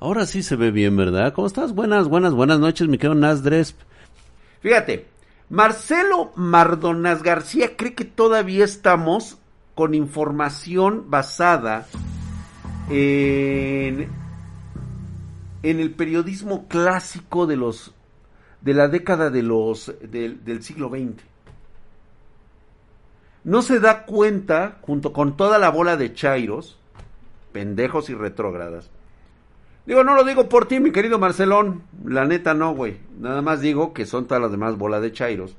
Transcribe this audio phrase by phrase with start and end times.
[0.00, 1.32] Ahora sí se ve bien, ¿verdad?
[1.32, 1.74] ¿Cómo estás?
[1.74, 3.80] Buenas, buenas, buenas noches, mi querido Nasdresp.
[4.60, 5.06] Fíjate,
[5.50, 9.38] Marcelo Mardonas García cree que todavía estamos
[9.74, 11.88] con información basada
[12.90, 14.08] en,
[15.64, 17.92] en el periodismo clásico de los
[18.60, 21.22] de la década de los del, del siglo XX.
[23.42, 26.78] No se da cuenta, junto con toda la bola de chairos,
[27.52, 28.90] pendejos y retrógradas.
[29.88, 31.82] Digo, no lo digo por ti, mi querido Marcelón.
[32.04, 32.98] La neta no, güey.
[33.18, 35.56] Nada más digo que son todas las demás bola de chairos.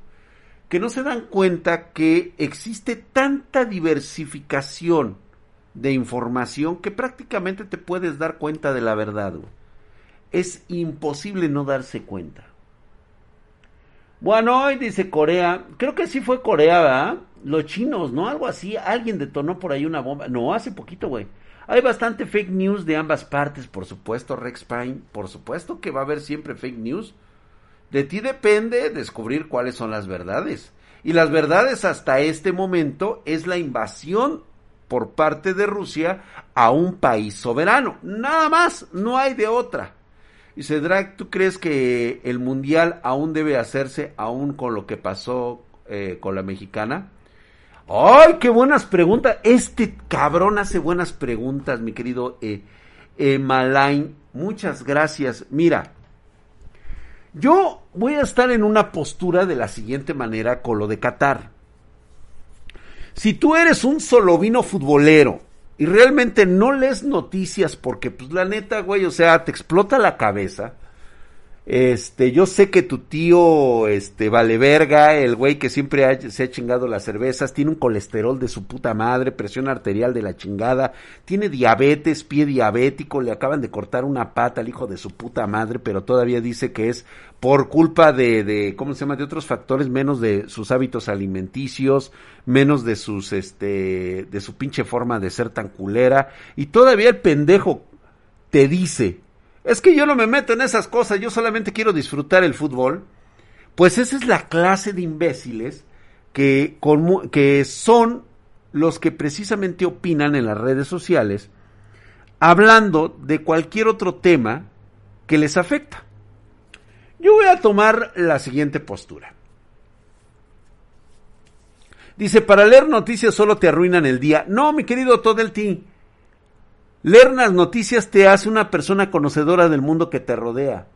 [0.69, 5.17] Que no se dan cuenta que existe tanta diversificación
[5.73, 9.33] de información que prácticamente te puedes dar cuenta de la verdad.
[9.33, 9.49] Güey.
[10.31, 12.43] Es imposible no darse cuenta.
[14.21, 17.17] Bueno, hoy dice Corea, creo que sí fue Corea, ¿verdad?
[17.43, 18.29] Los chinos, ¿no?
[18.29, 20.27] Algo así, alguien detonó por ahí una bomba.
[20.27, 21.25] No, hace poquito, güey.
[21.71, 26.01] Hay bastante fake news de ambas partes, por supuesto, Rex Pine, por supuesto que va
[26.01, 27.13] a haber siempre fake news.
[27.91, 30.71] De ti depende descubrir cuáles son las verdades.
[31.03, 34.41] Y las verdades hasta este momento es la invasión
[34.87, 36.23] por parte de Rusia
[36.55, 37.99] a un país soberano.
[38.01, 39.93] Nada más, no hay de otra.
[40.55, 45.61] Y Drag, ¿tú crees que el mundial aún debe hacerse aún con lo que pasó
[45.87, 47.09] eh, con la mexicana?
[47.91, 49.37] ¡Ay, qué buenas preguntas!
[49.43, 52.61] Este cabrón hace buenas preguntas, mi querido eh,
[53.17, 54.15] eh, Malain.
[54.31, 55.45] Muchas gracias.
[55.49, 55.93] Mira,
[57.33, 61.49] yo voy a estar en una postura de la siguiente manera con lo de Qatar.
[63.15, 65.41] Si tú eres un solovino futbolero
[65.79, 70.15] y realmente no lees noticias porque, pues la neta, güey, o sea, te explota la
[70.15, 70.73] cabeza.
[71.69, 76.49] Este, yo sé que tu tío, este, vale verga, el güey que siempre se ha
[76.49, 80.93] chingado las cervezas, tiene un colesterol de su puta madre, presión arterial de la chingada,
[81.25, 85.45] tiene diabetes, pie diabético, le acaban de cortar una pata al hijo de su puta
[85.45, 87.05] madre, pero todavía dice que es
[87.39, 89.15] por culpa de, de, ¿cómo se llama?
[89.15, 92.11] De otros factores, menos de sus hábitos alimenticios,
[92.47, 96.29] menos de sus, este, de su pinche forma de ser tan culera.
[96.55, 97.83] Y todavía el pendejo
[98.49, 99.19] te dice,
[99.69, 103.05] es que yo no me meto en esas cosas, yo solamente quiero disfrutar el fútbol.
[103.75, 105.85] Pues esa es la clase de imbéciles
[106.33, 106.79] que,
[107.65, 108.23] son
[108.71, 111.51] los que precisamente opinan en las redes sociales,
[112.39, 114.65] hablando de cualquier otro tema
[115.27, 116.03] que les afecta.
[117.19, 119.35] Yo voy a tomar la siguiente postura.
[122.17, 124.45] Dice, para leer noticias solo te arruinan el día.
[124.47, 125.83] No, mi querido Todelti.
[127.01, 130.87] Leer las noticias te hace una persona conocedora del mundo que te rodea.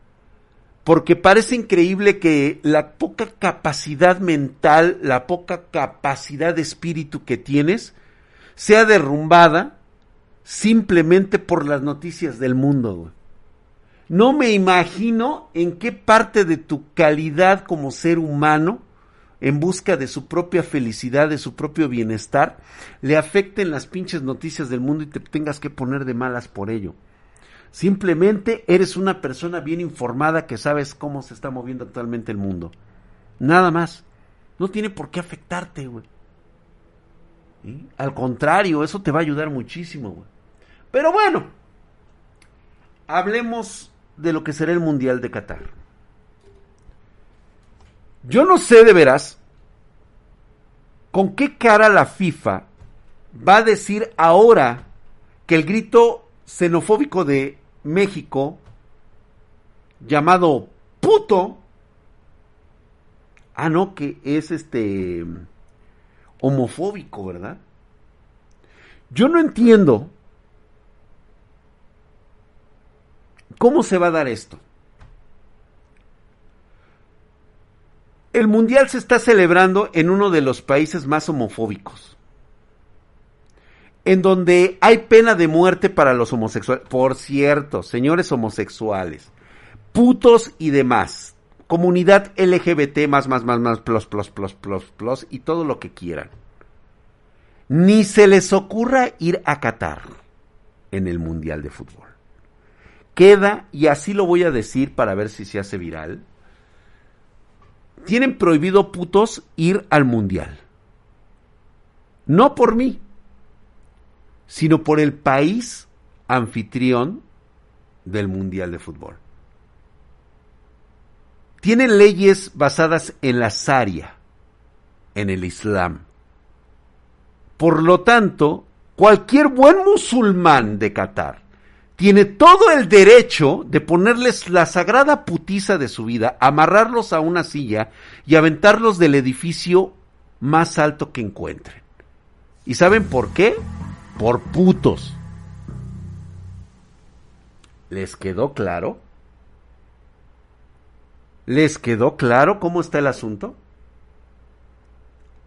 [0.84, 7.94] Porque parece increíble que la poca capacidad mental, la poca capacidad de espíritu que tienes,
[8.54, 9.78] sea derrumbada
[10.42, 13.12] simplemente por las noticias del mundo.
[14.08, 18.80] No me imagino en qué parte de tu calidad como ser humano,
[19.44, 22.56] en busca de su propia felicidad, de su propio bienestar,
[23.02, 26.70] le afecten las pinches noticias del mundo y te tengas que poner de malas por
[26.70, 26.94] ello.
[27.70, 32.72] Simplemente eres una persona bien informada que sabes cómo se está moviendo actualmente el mundo.
[33.38, 34.02] Nada más.
[34.58, 36.06] No tiene por qué afectarte, güey.
[37.98, 40.26] Al contrario, eso te va a ayudar muchísimo, güey.
[40.90, 41.48] Pero bueno,
[43.06, 45.83] hablemos de lo que será el Mundial de Qatar.
[48.26, 49.38] Yo no sé de veras
[51.10, 52.64] con qué cara la FIFA
[53.46, 54.84] va a decir ahora
[55.46, 58.58] que el grito xenofóbico de México,
[60.00, 60.68] llamado
[61.00, 61.58] puto,
[63.54, 65.24] ah, no, que es este
[66.40, 67.58] homofóbico, ¿verdad?
[69.10, 70.10] Yo no entiendo
[73.58, 74.58] ¿Cómo se va a dar esto?
[78.34, 82.16] El Mundial se está celebrando en uno de los países más homofóbicos,
[84.04, 86.84] en donde hay pena de muerte para los homosexuales.
[86.88, 89.30] Por cierto, señores homosexuales,
[89.92, 91.36] putos y demás,
[91.68, 96.30] comunidad LGBT más, más, más, más, plus, plus, y todo lo que quieran.
[97.68, 100.02] Ni se les ocurra ir a Qatar
[100.90, 102.14] en el Mundial de Fútbol
[103.14, 106.24] queda, y así lo voy a decir para ver si se hace viral,
[108.04, 110.58] tienen prohibido putos ir al mundial.
[112.26, 113.00] No por mí,
[114.46, 115.88] sino por el país
[116.28, 117.22] anfitrión
[118.04, 119.16] del mundial de fútbol.
[121.60, 124.16] Tienen leyes basadas en la Sharia,
[125.14, 126.00] en el Islam.
[127.56, 131.43] Por lo tanto, cualquier buen musulmán de Qatar
[131.96, 137.44] tiene todo el derecho de ponerles la sagrada putiza de su vida, amarrarlos a una
[137.44, 137.90] silla
[138.26, 139.92] y aventarlos del edificio
[140.40, 141.82] más alto que encuentren.
[142.64, 143.54] ¿Y saben por qué?
[144.18, 145.14] Por putos.
[147.90, 148.98] ¿Les quedó claro?
[151.46, 153.54] ¿Les quedó claro cómo está el asunto?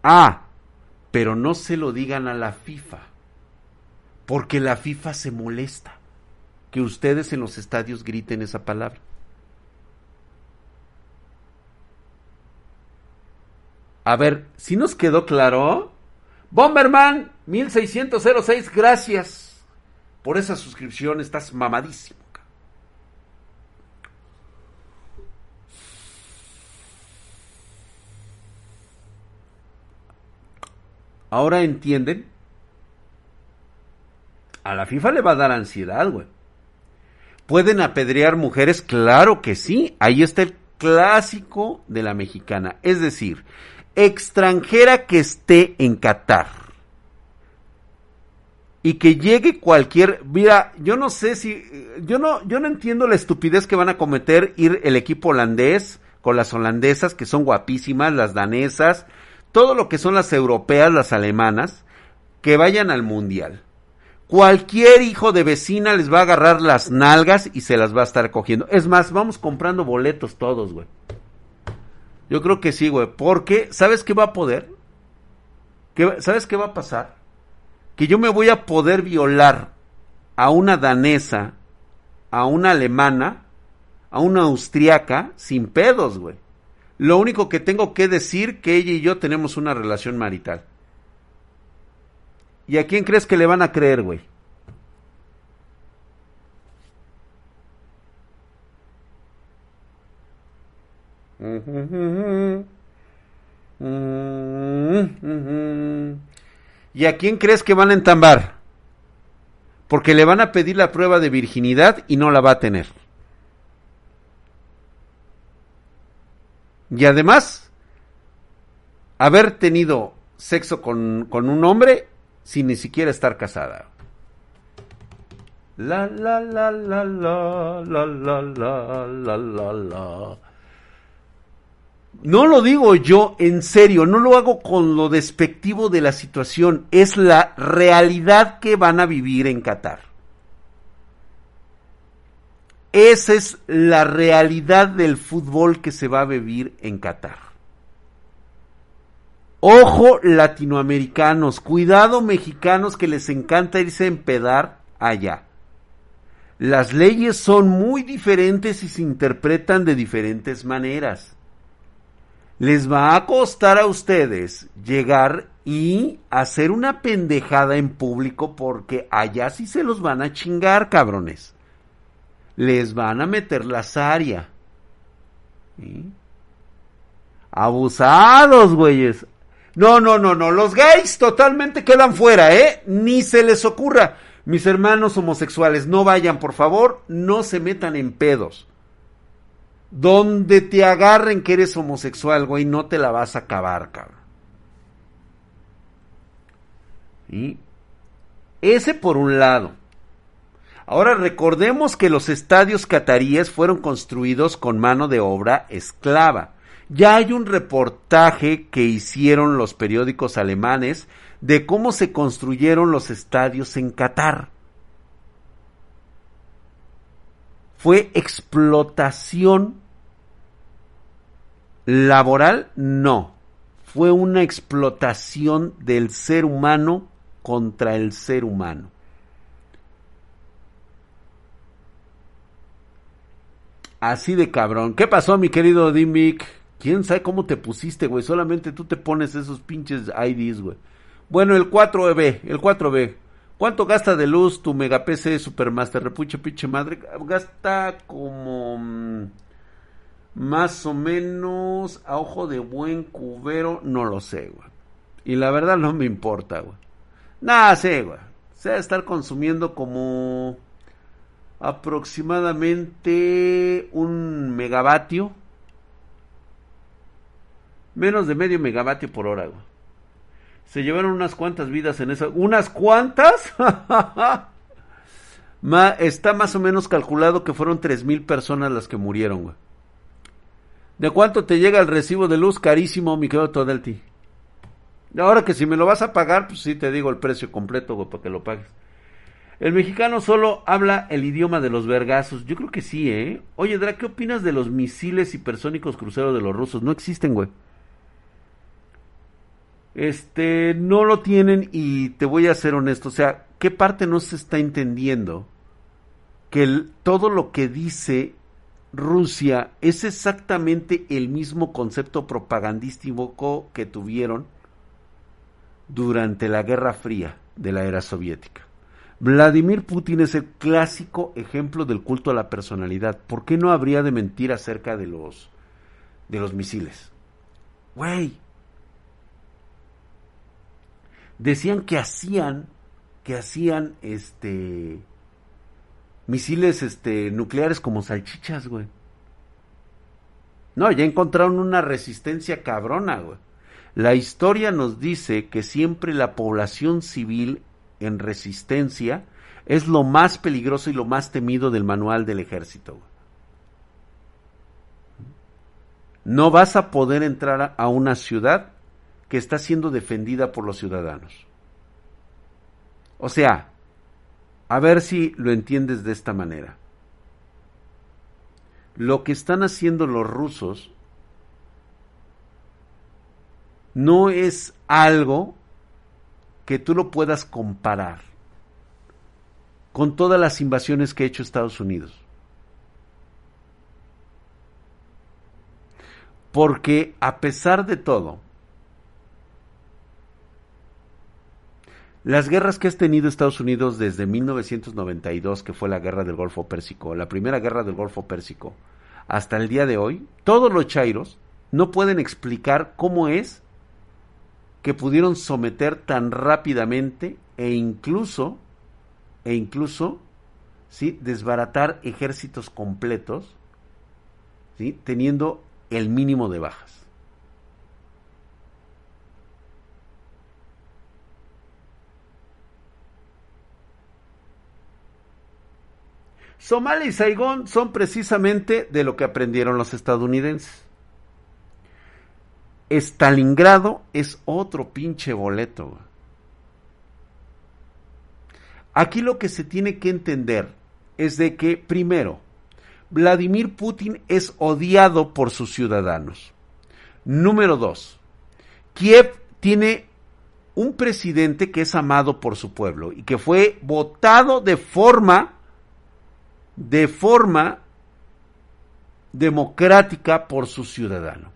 [0.02, 0.44] Ah,
[1.10, 3.00] pero no se lo digan a la FIFA,
[4.24, 5.97] porque la FIFA se molesta
[6.70, 9.00] que ustedes en los estadios griten esa palabra.
[14.04, 15.92] A ver, si nos quedó claro.
[16.50, 19.62] Bomberman 1606, gracias
[20.22, 22.18] por esa suscripción, estás mamadísimo.
[31.30, 32.26] Ahora entienden.
[34.64, 36.26] A la FIFA le va a dar ansiedad, güey.
[37.48, 38.82] ¿Pueden apedrear mujeres?
[38.82, 39.96] Claro que sí.
[40.00, 42.76] Ahí está el clásico de la mexicana.
[42.82, 43.42] Es decir,
[43.96, 46.48] extranjera que esté en Qatar.
[48.82, 51.64] Y que llegue cualquier, mira, yo no sé si,
[52.02, 56.00] yo no, yo no entiendo la estupidez que van a cometer ir el equipo holandés
[56.20, 59.06] con las holandesas que son guapísimas, las danesas,
[59.52, 61.86] todo lo que son las europeas, las alemanas,
[62.42, 63.62] que vayan al mundial.
[64.28, 68.04] Cualquier hijo de vecina les va a agarrar las nalgas y se las va a
[68.04, 68.68] estar cogiendo.
[68.68, 70.86] Es más, vamos comprando boletos todos, güey.
[72.28, 73.08] Yo creo que sí, güey.
[73.16, 74.68] Porque, ¿sabes qué va a poder?
[76.18, 77.16] ¿Sabes qué va a pasar?
[77.96, 79.72] Que yo me voy a poder violar
[80.36, 81.54] a una danesa,
[82.30, 83.46] a una alemana,
[84.10, 86.36] a una austriaca, sin pedos, güey.
[86.98, 90.64] Lo único que tengo que decir que ella y yo tenemos una relación marital.
[92.68, 94.20] ¿Y a quién crees que le van a creer, güey?
[106.92, 108.56] ¿Y a quién crees que van a entambar?
[109.88, 112.86] Porque le van a pedir la prueba de virginidad y no la va a tener.
[116.90, 117.70] Y además,
[119.16, 122.08] haber tenido sexo con, con un hombre
[122.48, 123.88] sin ni siquiera estar casada.
[125.76, 130.38] La la la la la la la la la la la.
[132.22, 136.86] No lo digo yo en serio, no lo hago con lo despectivo de la situación,
[136.90, 140.00] es la realidad que van a vivir en Qatar.
[142.92, 147.47] Esa es la realidad del fútbol que se va a vivir en Qatar.
[149.60, 155.44] Ojo latinoamericanos, cuidado mexicanos que les encanta irse a empedar allá.
[156.58, 161.34] Las leyes son muy diferentes y se interpretan de diferentes maneras.
[162.58, 169.50] Les va a costar a ustedes llegar y hacer una pendejada en público porque allá
[169.50, 171.54] sí se los van a chingar, cabrones
[172.58, 174.48] les van a meter la zaria.
[177.52, 179.24] Abusados, güeyes.
[179.78, 180.50] No, no, no, no.
[180.50, 182.82] Los gays totalmente quedan fuera, ¿eh?
[182.86, 184.16] Ni se les ocurra.
[184.44, 187.02] Mis hermanos homosexuales, no vayan, por favor.
[187.06, 188.66] No se metan en pedos.
[189.92, 194.18] Donde te agarren que eres homosexual, güey, no te la vas a acabar, cabrón.
[197.28, 197.58] ¿Y?
[198.60, 199.74] Ese por un lado.
[200.86, 206.54] Ahora recordemos que los estadios cataríes fueron construidos con mano de obra esclava.
[206.88, 211.06] Ya hay un reportaje que hicieron los periódicos alemanes
[211.40, 214.48] de cómo se construyeron los estadios en Qatar.
[217.76, 219.74] ¿Fue explotación
[221.84, 222.70] laboral?
[222.74, 223.34] No.
[223.84, 227.06] Fue una explotación del ser humano
[227.42, 228.90] contra el ser humano.
[234.00, 234.94] Así de cabrón.
[234.94, 236.57] ¿Qué pasó, mi querido Dimic?
[236.78, 238.22] ¿Quién sabe cómo te pusiste, güey?
[238.22, 240.76] Solamente tú te pones esos pinches IDs, güey.
[241.28, 243.16] Bueno, el 4B, el 4B.
[243.58, 246.04] ¿Cuánto gasta de luz tu Mega PC Supermaster?
[246.04, 247.00] Repuche, pinche madre.
[247.26, 248.78] Gasta como...
[248.78, 249.26] Mm,
[250.38, 254.68] más o menos a ojo de buen cubero, no lo sé, güey.
[255.24, 256.76] Y la verdad no me importa, güey.
[257.40, 258.20] Nada, sé, güey.
[258.54, 260.56] Se va a estar consumiendo como
[261.58, 265.32] aproximadamente un megavatio.
[267.98, 269.48] Menos de medio megavatio por hora.
[270.66, 272.30] Se llevaron unas cuantas vidas en eso.
[272.32, 273.52] ¿Unas cuantas?
[275.98, 279.56] está más o menos calculado que fueron tres mil personas las que murieron, güey.
[280.98, 282.60] ¿De cuánto te llega el recibo de luz?
[282.60, 284.00] Carísimo, mi querido Todelti.
[285.18, 287.96] Ahora que si me lo vas a pagar, pues sí te digo el precio completo,
[287.96, 288.68] güey, para que lo pagues.
[289.58, 292.44] El mexicano solo habla el idioma de los vergazos.
[292.44, 293.42] Yo creo que sí, ¿eh?
[293.56, 296.84] Oye, Dra, ¿qué opinas de los misiles hipersónicos cruceros de los rusos?
[296.84, 297.48] No existen, güey.
[299.98, 303.08] Este, no lo tienen y te voy a ser honesto.
[303.08, 305.44] O sea, ¿qué parte no se está entendiendo?
[306.50, 308.36] Que todo lo que dice
[308.92, 314.46] Rusia es exactamente el mismo concepto propagandístico que tuvieron
[315.88, 318.62] durante la Guerra Fría de la era soviética.
[319.18, 323.18] Vladimir Putin es el clásico ejemplo del culto a la personalidad.
[323.18, 325.50] ¿Por qué no habría de mentir acerca de los
[326.28, 327.10] de los misiles?
[327.96, 328.38] Güey.
[331.38, 332.66] Decían que hacían
[333.22, 335.00] que hacían este
[336.26, 338.86] misiles este, nucleares como salchichas, güey.
[340.76, 343.38] No, ya encontraron una resistencia cabrona, güey.
[343.94, 347.62] La historia nos dice que siempre la población civil
[348.00, 349.24] en resistencia
[349.66, 352.92] es lo más peligroso y lo más temido del manual del ejército.
[352.92, 353.04] Güey.
[356.24, 358.72] No vas a poder entrar a una ciudad
[359.28, 361.46] que está siendo defendida por los ciudadanos.
[363.18, 363.70] O sea,
[364.68, 366.76] a ver si lo entiendes de esta manera.
[368.96, 370.90] Lo que están haciendo los rusos
[373.94, 375.54] no es algo
[376.64, 378.20] que tú lo puedas comparar
[379.92, 382.14] con todas las invasiones que ha hecho Estados Unidos.
[386.52, 388.40] Porque a pesar de todo,
[392.28, 396.68] Las guerras que has tenido Estados Unidos desde 1992, que fue la guerra del Golfo
[396.68, 398.74] Pérsico, la primera guerra del Golfo Pérsico,
[399.28, 401.38] hasta el día de hoy, todos los chairos
[401.72, 403.62] no pueden explicar cómo es
[404.82, 408.58] que pudieron someter tan rápidamente e incluso,
[409.46, 410.18] e incluso,
[410.90, 411.18] ¿sí?
[411.22, 413.56] desbaratar ejércitos completos,
[414.76, 415.00] ¿sí?
[415.02, 417.06] teniendo el mínimo de bajas.
[426.68, 430.84] Somalia y Saigón son precisamente de lo que aprendieron los estadounidenses.
[432.90, 435.98] Stalingrado es otro pinche boleto.
[438.92, 440.74] Aquí lo que se tiene que entender
[441.16, 442.38] es de que, primero,
[443.08, 446.52] Vladimir Putin es odiado por sus ciudadanos.
[447.24, 448.20] Número dos,
[448.92, 450.04] Kiev tiene
[450.74, 455.54] un presidente que es amado por su pueblo y que fue votado de forma
[456.78, 457.80] de forma
[459.32, 461.50] democrática por su ciudadano.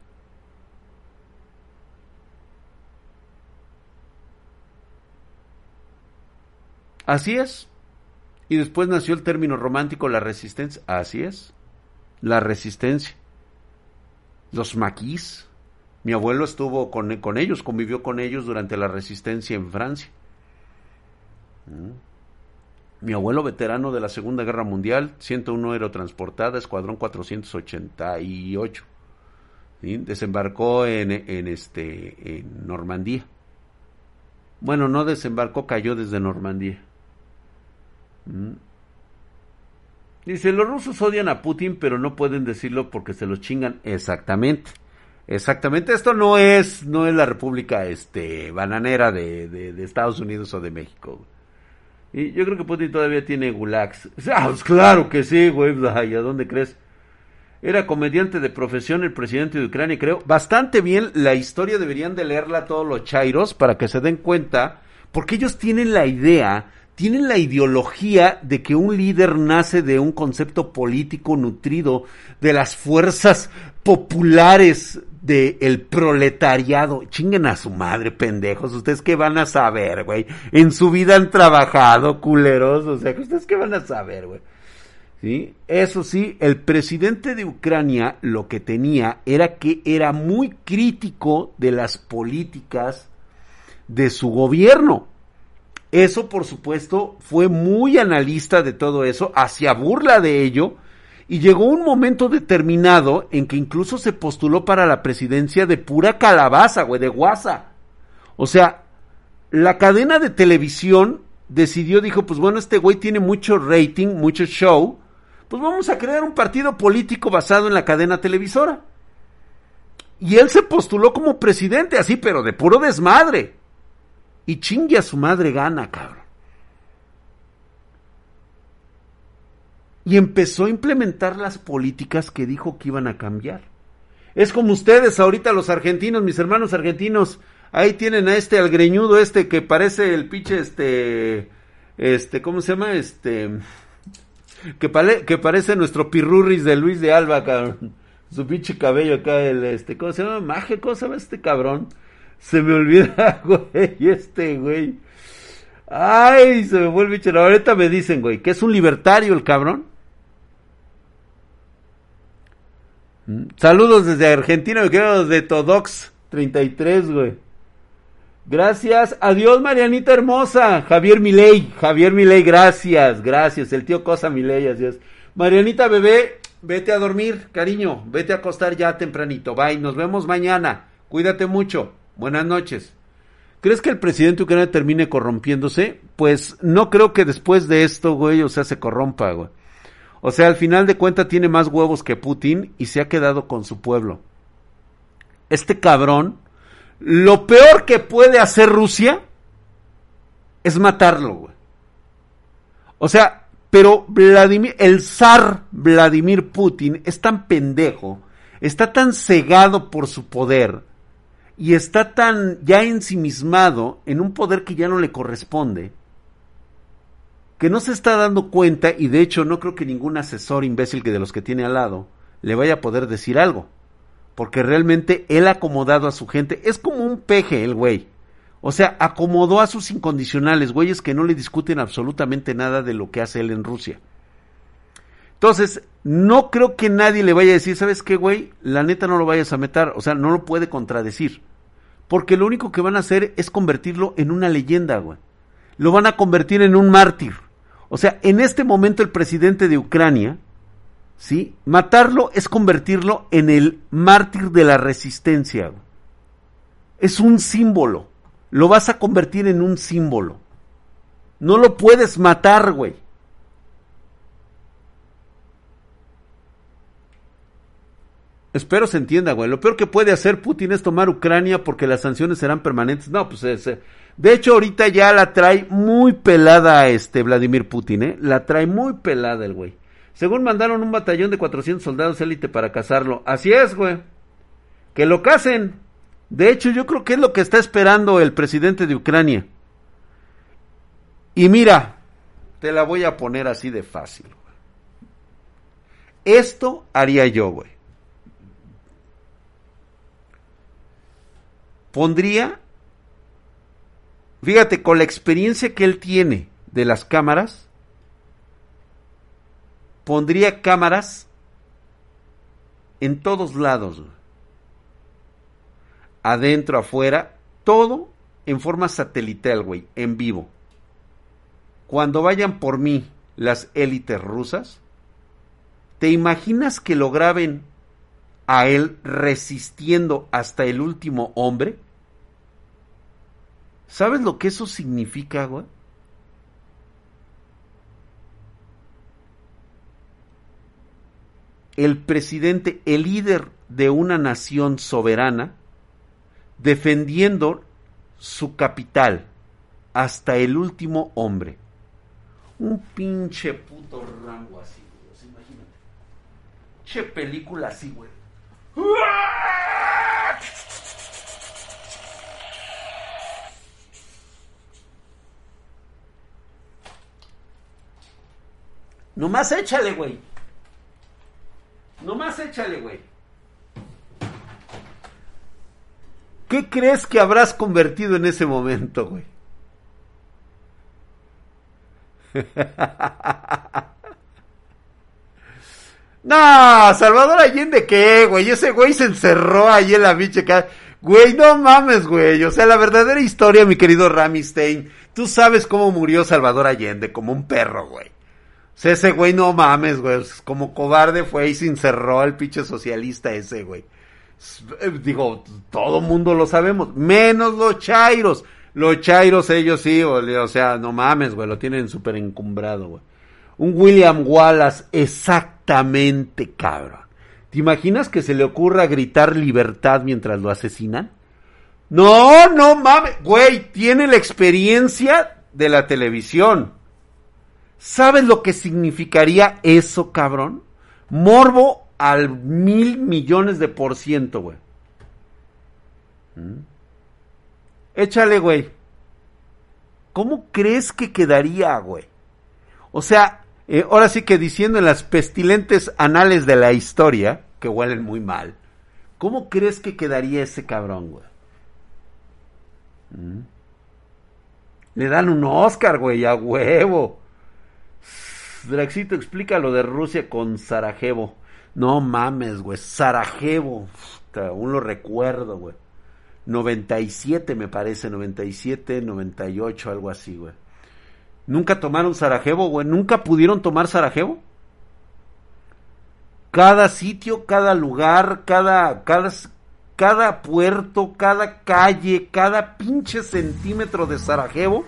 [7.07, 7.69] Así es.
[8.49, 10.83] Y después nació el término romántico la resistencia.
[10.87, 11.55] Así es.
[12.21, 13.15] La resistencia.
[14.51, 15.47] Los maquis.
[16.05, 20.11] Mi abuelo estuvo con, con ellos, convivió con ellos durante la resistencia en Francia.
[21.67, 22.12] Mm.
[23.03, 28.85] Mi abuelo veterano de la Segunda Guerra Mundial, 101 aerotransportada, escuadrón 488.
[29.83, 33.27] Desembarcó en, en, este, en Normandía.
[34.61, 36.81] Bueno, no desembarcó, cayó desde Normandía.
[38.27, 38.53] ¿Mm?
[40.25, 43.81] Dice, los rusos odian a Putin, pero no pueden decirlo porque se los chingan.
[43.83, 44.71] Exactamente.
[45.27, 45.93] Exactamente.
[45.93, 50.71] Esto no es, no es la República este, bananera de, de Estados Unidos o de
[50.71, 51.27] México.
[52.13, 54.09] Y yo creo que Putin todavía tiene gulags.
[54.33, 55.75] Ah, pues claro que sí, güey.
[56.11, 56.77] ¿Y a dónde crees?
[57.63, 60.23] Era comediante de profesión el presidente de Ucrania, creo.
[60.27, 64.83] Bastante bien, la historia deberían de leerla todos los chairos para que se den cuenta,
[65.13, 70.11] porque ellos tienen la idea, tienen la ideología de que un líder nace de un
[70.11, 72.05] concepto político nutrido
[72.41, 73.49] de las fuerzas
[73.85, 77.05] populares de el proletariado.
[77.05, 78.75] Chinguen a su madre, pendejos.
[78.75, 80.27] ¿Ustedes qué van a saber, güey?
[80.51, 82.87] En su vida han trabajado, culeros.
[82.87, 84.41] O sea, ¿ustedes qué van a saber, güey?
[85.23, 85.55] ¿Sí?
[85.69, 91.71] Eso sí, el presidente de Ucrania lo que tenía era que era muy crítico de
[91.71, 93.09] las políticas
[93.87, 95.07] de su gobierno.
[95.93, 100.75] Eso, por supuesto, fue muy analista de todo eso, hacia burla de ello,
[101.29, 106.19] y llegó un momento determinado en que incluso se postuló para la presidencia de pura
[106.19, 107.73] calabaza, güey, de guasa.
[108.37, 108.83] O sea,
[109.51, 114.99] la cadena de televisión decidió, dijo, pues bueno, este güey tiene mucho rating, mucho show,
[115.49, 118.81] pues vamos a crear un partido político basado en la cadena televisora.
[120.19, 123.57] Y él se postuló como presidente, así, pero de puro desmadre.
[124.47, 126.22] Y chingue a su madre gana, cabrón.
[130.05, 133.63] Y empezó a implementar las políticas que dijo que iban a cambiar.
[134.35, 137.39] Es como ustedes ahorita los argentinos, mis hermanos argentinos,
[137.71, 141.51] ahí tienen a este algreñudo este que parece el pinche este
[141.99, 142.93] este ¿cómo se llama?
[142.95, 143.51] Este
[144.79, 147.95] que, parece nuestro pirurris de Luis de Alba, cabrón.
[148.31, 150.41] Su pinche cabello acá el este ¿cómo se llama?
[150.41, 151.89] Maje, ¿cómo se llama este cabrón?
[152.39, 154.99] Se me olvida, güey, este güey.
[155.95, 157.39] Ay, se me vuelve bicho.
[157.39, 159.92] Ahorita me dicen, güey, que es un libertario el cabrón.
[163.57, 167.35] Saludos desde Argentina, me desde Todox 33, güey.
[168.47, 169.17] Gracias.
[169.21, 170.83] Adiós, Marianita hermosa.
[170.83, 171.73] Javier Milei.
[171.81, 173.73] Javier Milei, gracias, gracias.
[173.73, 174.97] El tío Cosa Milei, adiós.
[175.35, 178.03] Marianita bebé, vete a dormir, cariño.
[178.07, 179.55] Vete a acostar ya tempranito.
[179.55, 180.89] Bye, nos vemos mañana.
[181.09, 181.93] Cuídate mucho.
[182.17, 182.93] Buenas noches.
[183.61, 186.01] ¿Crees que el presidente ucraniano termine corrompiéndose?
[186.17, 189.49] Pues no creo que después de esto, güey, o sea, se corrompa, güey.
[190.25, 193.49] O sea, al final de cuentas tiene más huevos que Putin y se ha quedado
[193.49, 194.21] con su pueblo.
[195.51, 196.39] Este cabrón,
[197.01, 199.21] lo peor que puede hacer Rusia
[200.63, 201.55] es matarlo, güey.
[202.99, 208.21] O sea, pero Vladimir, el zar Vladimir Putin es tan pendejo,
[208.61, 210.85] está tan cegado por su poder
[211.57, 215.91] y está tan ya ensimismado en un poder que ya no le corresponde
[217.63, 221.05] que no se está dando cuenta y de hecho no creo que ningún asesor imbécil
[221.05, 222.09] que de los que tiene al lado
[222.41, 223.69] le vaya a poder decir algo.
[224.35, 226.61] Porque realmente él ha acomodado a su gente.
[226.65, 228.09] Es como un peje el güey.
[228.63, 233.13] O sea, acomodó a sus incondicionales, güeyes que no le discuten absolutamente nada de lo
[233.13, 234.01] que hace él en Rusia.
[235.35, 238.51] Entonces, no creo que nadie le vaya a decir, ¿sabes qué, güey?
[238.63, 239.93] La neta no lo vayas a meter.
[239.95, 241.43] O sea, no lo puede contradecir.
[242.09, 245.19] Porque lo único que van a hacer es convertirlo en una leyenda, güey.
[245.77, 247.35] Lo van a convertir en un mártir.
[247.95, 250.39] O sea, en este momento el presidente de Ucrania,
[251.19, 251.55] ¿sí?
[251.67, 255.73] Matarlo es convertirlo en el mártir de la resistencia.
[257.01, 258.09] Es un símbolo.
[258.51, 260.39] Lo vas a convertir en un símbolo.
[261.39, 262.95] No lo puedes matar, güey.
[268.53, 269.49] Espero se entienda, güey.
[269.49, 273.09] Lo peor que puede hacer Putin es tomar Ucrania porque las sanciones serán permanentes.
[273.09, 273.67] No, pues es,
[274.17, 278.17] de hecho, ahorita ya la trae muy pelada este Vladimir Putin, ¿eh?
[278.21, 279.75] La trae muy pelada el güey.
[280.13, 283.23] Según mandaron un batallón de 400 soldados élite para cazarlo.
[283.25, 283.99] Así es, güey.
[284.95, 285.77] Que lo casen.
[286.29, 289.47] De hecho, yo creo que es lo que está esperando el presidente de Ucrania.
[291.35, 291.97] Y mira,
[292.61, 294.27] te la voy a poner así de fácil.
[294.27, 296.39] Güey.
[296.39, 297.71] Esto haría yo, güey.
[301.93, 302.59] Pondría
[304.43, 307.69] Fíjate, con la experiencia que él tiene de las cámaras,
[310.03, 311.29] pondría cámaras
[312.99, 314.03] en todos lados.
[316.25, 318.09] Adentro, afuera, todo
[318.45, 320.49] en forma satelital, güey, en vivo.
[321.87, 324.81] Cuando vayan por mí las élites rusas,
[326.01, 327.63] ¿te imaginas que lo graben
[328.53, 331.79] a él resistiendo hasta el último hombre?
[333.89, 335.65] ¿Sabes lo que eso significa, güey?
[341.77, 345.55] El presidente, el líder de una nación soberana,
[346.59, 347.65] defendiendo
[348.19, 349.29] su capital
[349.95, 351.57] hasta el último hombre.
[352.59, 355.31] Un pinche puto rango así, güey.
[355.31, 355.73] Imagínate.
[356.85, 358.11] Che película así, güey.
[369.15, 370.19] Nomás échale, güey.
[372.01, 373.01] Nomás échale, güey.
[376.49, 379.25] ¿Qué crees que habrás convertido en ese momento, güey?
[386.25, 388.49] no, Salvador Allende, ¿qué, güey?
[388.51, 390.45] Ese güey se encerró ahí en la pinche
[391.01, 392.43] Güey, no mames, güey.
[392.45, 394.91] O sea, la verdadera historia, mi querido Rami Stein.
[395.15, 398.13] Tú sabes cómo murió Salvador Allende, como un perro, güey
[398.91, 400.23] ese güey no mames, güey.
[400.45, 403.85] Como cobarde fue y se encerró al pinche socialista ese, güey.
[404.81, 406.95] Eh, digo, todo mundo lo sabemos.
[406.97, 408.45] Menos los chairos.
[408.75, 413.03] Los Chairos, ellos sí, o sea, no mames, güey, lo tienen súper encumbrado, güey.
[413.59, 414.85] Un William Wallace,
[415.73, 417.01] exactamente, cabrón.
[417.51, 421.11] ¿Te imaginas que se le ocurra gritar libertad mientras lo asesinan?
[421.91, 426.73] No, no mames, güey, tiene la experiencia de la televisión.
[427.79, 430.63] ¿Sabes lo que significaría eso, cabrón?
[431.11, 434.57] Morbo al mil millones de por ciento, güey.
[436.37, 436.61] ¿Mm?
[437.95, 438.71] Échale, güey.
[440.15, 442.05] ¿Cómo crees que quedaría, güey?
[442.93, 443.42] O sea,
[443.73, 448.21] eh, ahora sí que diciendo en las pestilentes anales de la historia, que huelen muy
[448.21, 448.55] mal,
[449.17, 451.25] ¿cómo crees que quedaría ese cabrón, güey?
[453.13, 453.41] ¿Mm?
[454.95, 457.19] Le dan un Oscar, güey, a huevo.
[458.69, 461.35] Draxito, explica lo de Rusia con Sarajevo.
[461.75, 462.77] No mames, güey.
[462.77, 463.89] Sarajevo.
[464.35, 465.75] aún lo recuerdo, güey.
[466.45, 470.53] 97 me parece, 97, 98, algo así, güey.
[471.47, 472.87] Nunca tomaron Sarajevo, güey.
[472.87, 474.39] Nunca pudieron tomar Sarajevo.
[476.51, 479.31] Cada sitio, cada lugar, cada, cada,
[479.97, 484.85] cada puerto, cada calle, cada pinche centímetro de Sarajevo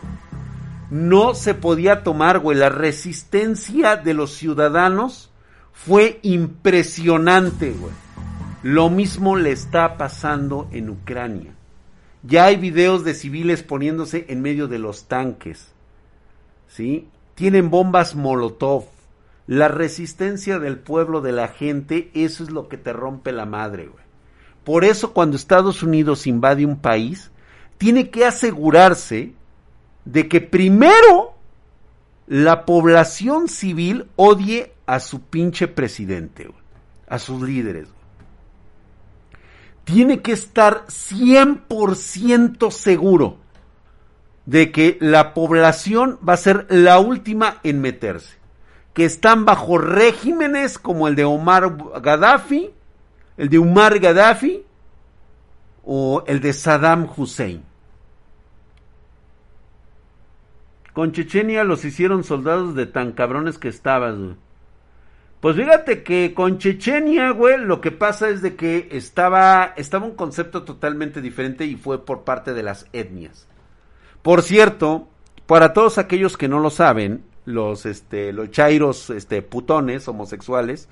[0.90, 2.56] no se podía tomar, güey.
[2.56, 5.30] La resistencia de los ciudadanos
[5.72, 7.92] fue impresionante, güey.
[8.62, 11.52] Lo mismo le está pasando en Ucrania.
[12.22, 15.73] Ya hay videos de civiles poniéndose en medio de los tanques.
[16.74, 17.06] ¿Sí?
[17.36, 18.86] Tienen bombas Molotov.
[19.46, 23.86] La resistencia del pueblo, de la gente, eso es lo que te rompe la madre,
[23.86, 24.02] güey.
[24.64, 27.30] Por eso cuando Estados Unidos invade un país,
[27.78, 29.34] tiene que asegurarse
[30.04, 31.34] de que primero
[32.26, 36.50] la población civil odie a su pinche presidente,
[37.06, 37.86] a sus líderes.
[39.84, 43.43] Tiene que estar 100% seguro
[44.46, 48.36] de que la población va a ser la última en meterse.
[48.92, 52.70] Que están bajo regímenes como el de Omar Gaddafi,
[53.36, 54.64] el de Umar Gaddafi
[55.84, 57.62] o el de Saddam Hussein.
[60.92, 64.14] Con Chechenia los hicieron soldados de tan cabrones que estabas,
[65.40, 70.14] Pues fíjate que con Chechenia, güey, lo que pasa es de que estaba, estaba un
[70.14, 73.48] concepto totalmente diferente y fue por parte de las etnias.
[74.24, 75.06] Por cierto,
[75.44, 80.88] para todos aquellos que no lo saben, los, este, los chairos, este, putones, homosexuales,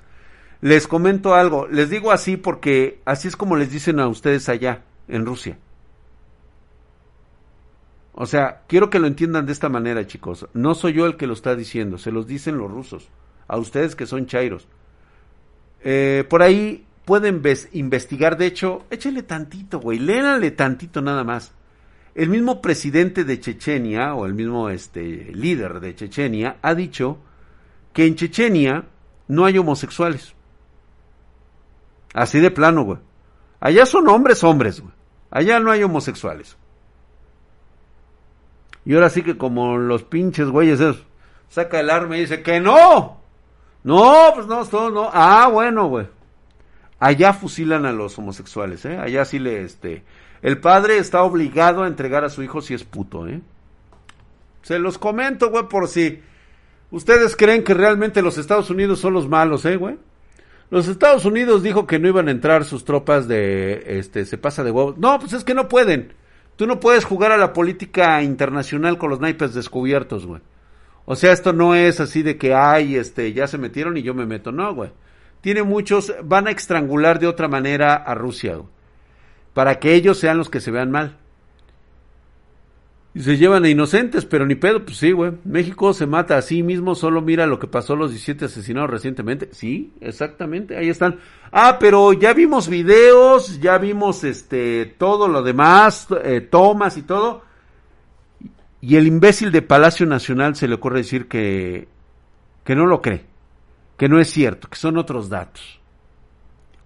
[0.61, 4.83] les comento algo, les digo así porque así es como les dicen a ustedes allá,
[5.07, 5.57] en Rusia.
[8.13, 10.47] O sea, quiero que lo entiendan de esta manera, chicos.
[10.53, 13.09] No soy yo el que lo está diciendo, se los dicen los rusos,
[13.47, 14.67] a ustedes que son chairos.
[15.81, 17.41] Eh, por ahí pueden
[17.71, 21.51] investigar, de hecho, échenle tantito, güey, léanle tantito nada más.
[22.15, 27.17] El mismo presidente de Chechenia, o el mismo este, líder de Chechenia, ha dicho
[27.91, 28.85] que en Chechenia
[29.27, 30.35] no hay homosexuales.
[32.13, 32.99] Así de plano, güey.
[33.59, 34.93] Allá son hombres, hombres, güey.
[35.31, 36.57] Allá no hay homosexuales.
[38.85, 40.79] Y ahora sí que como los pinches güeyes
[41.49, 43.21] saca el arma y dice que no.
[43.83, 45.09] No, pues no, todo no.
[45.11, 46.07] Ah, bueno, güey.
[46.99, 48.97] Allá fusilan a los homosexuales, ¿eh?
[48.97, 50.03] Allá sí le, este...
[50.43, 53.41] El padre está obligado a entregar a su hijo si es puto, ¿eh?
[54.61, 56.21] Se los comento, güey, por si
[56.91, 59.97] ustedes creen que realmente los Estados Unidos son los malos, ¿eh, güey?
[60.69, 64.65] Los Estados Unidos dijo que no iban a entrar sus tropas de, este, se pasa
[64.65, 64.97] de huevos.
[64.97, 66.13] No, pues es que no pueden.
[66.57, 70.41] Tú no puedes jugar a la política internacional con los naipes descubiertos, güey.
[71.05, 74.13] O sea, esto no es así de que, ay, este, ya se metieron y yo
[74.13, 74.51] me meto.
[74.51, 74.91] No, güey.
[75.39, 78.72] Tiene muchos, van a estrangular de otra manera a Rusia, güey.
[79.53, 81.17] Para que ellos sean los que se vean mal.
[83.15, 85.33] Y se llevan a inocentes, pero ni pedo, pues sí, güey.
[85.43, 89.49] México se mata a sí mismo, solo mira lo que pasó los 17 asesinados recientemente.
[89.51, 91.19] Sí, exactamente, ahí están.
[91.51, 97.43] Ah, pero ya vimos videos, ya vimos este todo lo demás, eh, tomas y todo.
[98.81, 101.87] Y el imbécil de Palacio Nacional se le ocurre decir que
[102.63, 103.25] que no lo cree,
[103.95, 105.79] que no es cierto, que son otros datos.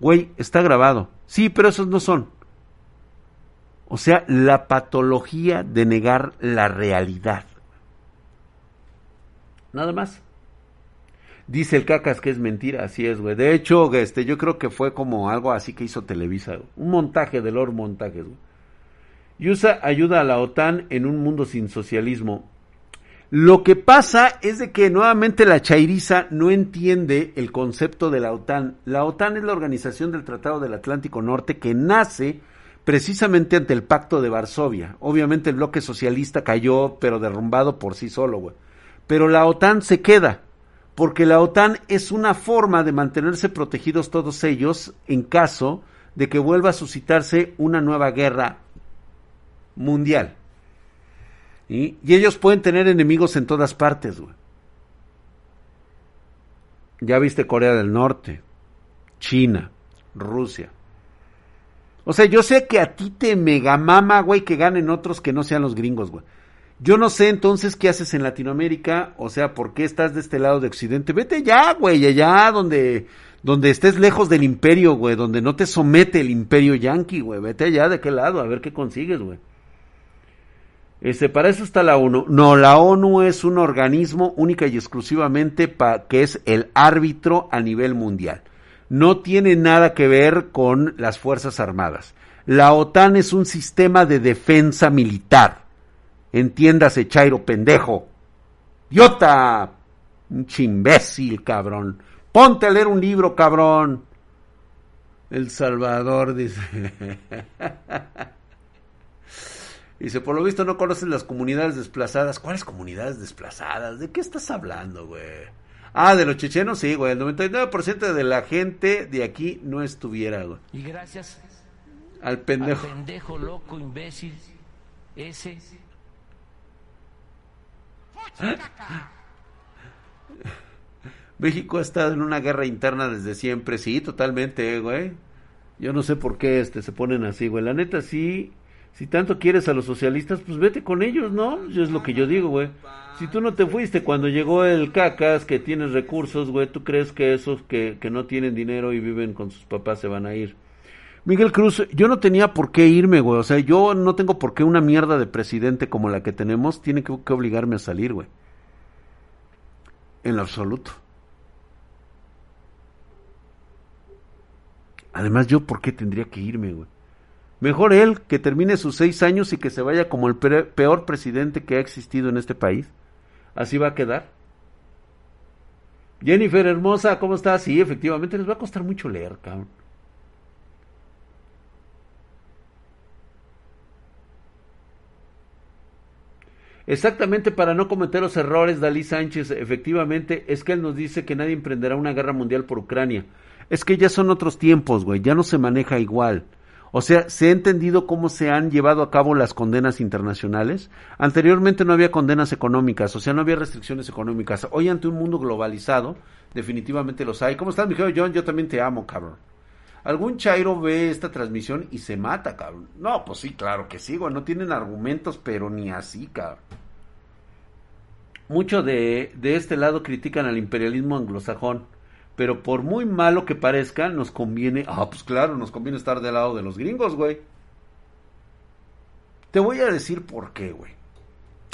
[0.02, 1.10] Güey, está grabado.
[1.26, 2.30] Sí, pero esos no son.
[3.88, 7.46] O sea, la patología de negar la realidad.
[9.74, 10.22] Nada más.
[11.48, 13.36] Dice el cacas que es mentira, así es, güey.
[13.36, 17.42] De hecho, este, yo creo que fue como algo así que hizo Televisa, un montaje
[17.42, 18.38] de Lord Montajes, güey.
[19.40, 22.50] USA ayuda a la OTAN en un mundo sin socialismo.
[23.30, 28.34] Lo que pasa es de que nuevamente la chairiza no entiende el concepto de la
[28.34, 28.78] OTAN.
[28.86, 32.40] La OTAN es la organización del Tratado del Atlántico Norte que nace
[32.88, 34.96] precisamente ante el pacto de Varsovia.
[35.02, 38.56] Obviamente el bloque socialista cayó, pero derrumbado por sí solo, güey.
[39.08, 40.44] Pero la OTAN se queda,
[40.96, 45.84] porque la OTAN es una forma de mantenerse protegidos todos ellos en caso
[46.16, 48.60] de que vuelva a suscitarse una nueva guerra
[49.76, 50.36] mundial.
[51.68, 54.34] Y ellos pueden tener enemigos en todas partes, güey.
[57.02, 58.44] Ya viste Corea del Norte,
[59.20, 59.72] China,
[60.16, 60.72] Rusia.
[62.10, 65.44] O sea, yo sé que a ti te megamama, güey, que ganen otros que no
[65.44, 66.24] sean los gringos, güey.
[66.80, 70.40] Yo no sé entonces qué haces en Latinoamérica, o sea, ¿por qué estás de este
[70.40, 71.12] lado de Occidente?
[71.12, 73.08] Vete ya, güey, allá donde,
[73.44, 77.42] donde estés lejos del imperio, güey, donde no te somete el imperio yanqui, güey.
[77.42, 79.40] Vete allá de qué lado, a ver qué consigues, güey.
[81.02, 82.24] Este, para eso está la ONU.
[82.30, 85.76] No, la ONU es un organismo única y exclusivamente
[86.08, 88.44] que es el árbitro a nivel mundial.
[88.90, 92.14] No tiene nada que ver con las Fuerzas Armadas.
[92.46, 95.66] La OTAN es un sistema de defensa militar.
[96.32, 98.08] Entiéndase, Chairo pendejo.
[98.90, 99.72] ¡Idiota!
[100.30, 102.02] Un chimbécil, cabrón.
[102.32, 104.04] Ponte a leer un libro, cabrón.
[105.30, 106.62] El Salvador dice.
[110.00, 112.40] Dice, por lo visto no conoces las comunidades desplazadas.
[112.40, 114.00] ¿Cuáles comunidades desplazadas?
[114.00, 115.24] ¿De qué estás hablando, güey?
[115.94, 117.12] Ah, de los chechenos, sí, güey.
[117.14, 120.60] El 99% de la gente de aquí no estuviera, güey.
[120.74, 121.42] Y gracias
[122.22, 122.88] al pendejo.
[122.88, 124.34] Al pendejo, loco, imbécil,
[125.16, 125.58] ese.
[131.40, 135.12] México ha estado en una guerra interna desde siempre, sí, totalmente, güey.
[135.80, 137.64] Yo no sé por qué este se ponen así, güey.
[137.64, 138.52] La neta sí
[138.98, 141.60] si tanto quieres a los socialistas, pues vete con ellos, ¿no?
[141.70, 142.70] Es lo que yo digo, güey.
[143.20, 147.12] Si tú no te fuiste cuando llegó el cacas, que tienes recursos, güey, ¿tú crees
[147.12, 150.34] que esos que, que no tienen dinero y viven con sus papás se van a
[150.34, 150.56] ir?
[151.26, 153.40] Miguel Cruz, yo no tenía por qué irme, güey.
[153.40, 156.82] O sea, yo no tengo por qué una mierda de presidente como la que tenemos
[156.82, 158.28] tiene que, que obligarme a salir, güey.
[160.24, 160.90] En lo absoluto.
[165.14, 166.88] Además, yo por qué tendría que irme, güey.
[167.60, 171.64] Mejor él que termine sus seis años y que se vaya como el peor presidente
[171.64, 172.90] que ha existido en este país.
[173.56, 174.30] Así va a quedar.
[176.24, 177.64] Jennifer hermosa, ¿cómo estás?
[177.64, 179.68] Sí, efectivamente, les va a costar mucho leer, cabrón.
[186.88, 191.36] Exactamente para no cometer los errores, Dalí Sánchez, efectivamente, es que él nos dice que
[191.36, 193.26] nadie emprenderá una guerra mundial por Ucrania.
[193.70, 196.46] Es que ya son otros tiempos, güey, ya no se maneja igual.
[196.92, 200.90] O sea, se ha entendido cómo se han llevado a cabo las condenas internacionales.
[201.18, 204.68] Anteriormente no había condenas económicas, o sea, no había restricciones económicas.
[204.72, 206.16] Hoy ante un mundo globalizado,
[206.54, 207.56] definitivamente los hay.
[207.56, 208.34] ¿Cómo estás, mi querido John?
[208.34, 209.36] Yo también te amo, cabrón.
[210.04, 212.88] Algún chairo ve esta transmisión y se mata, cabrón.
[212.98, 214.34] No, pues sí, claro que sí, güey.
[214.34, 216.60] No tienen argumentos, pero ni así, cabrón.
[218.48, 221.84] Mucho de, de este lado critican al imperialismo anglosajón
[222.38, 226.36] pero por muy malo que parezca, nos conviene, ah, pues claro, nos conviene estar del
[226.36, 227.42] lado de los gringos, güey.
[229.50, 230.92] Te voy a decir por qué, güey.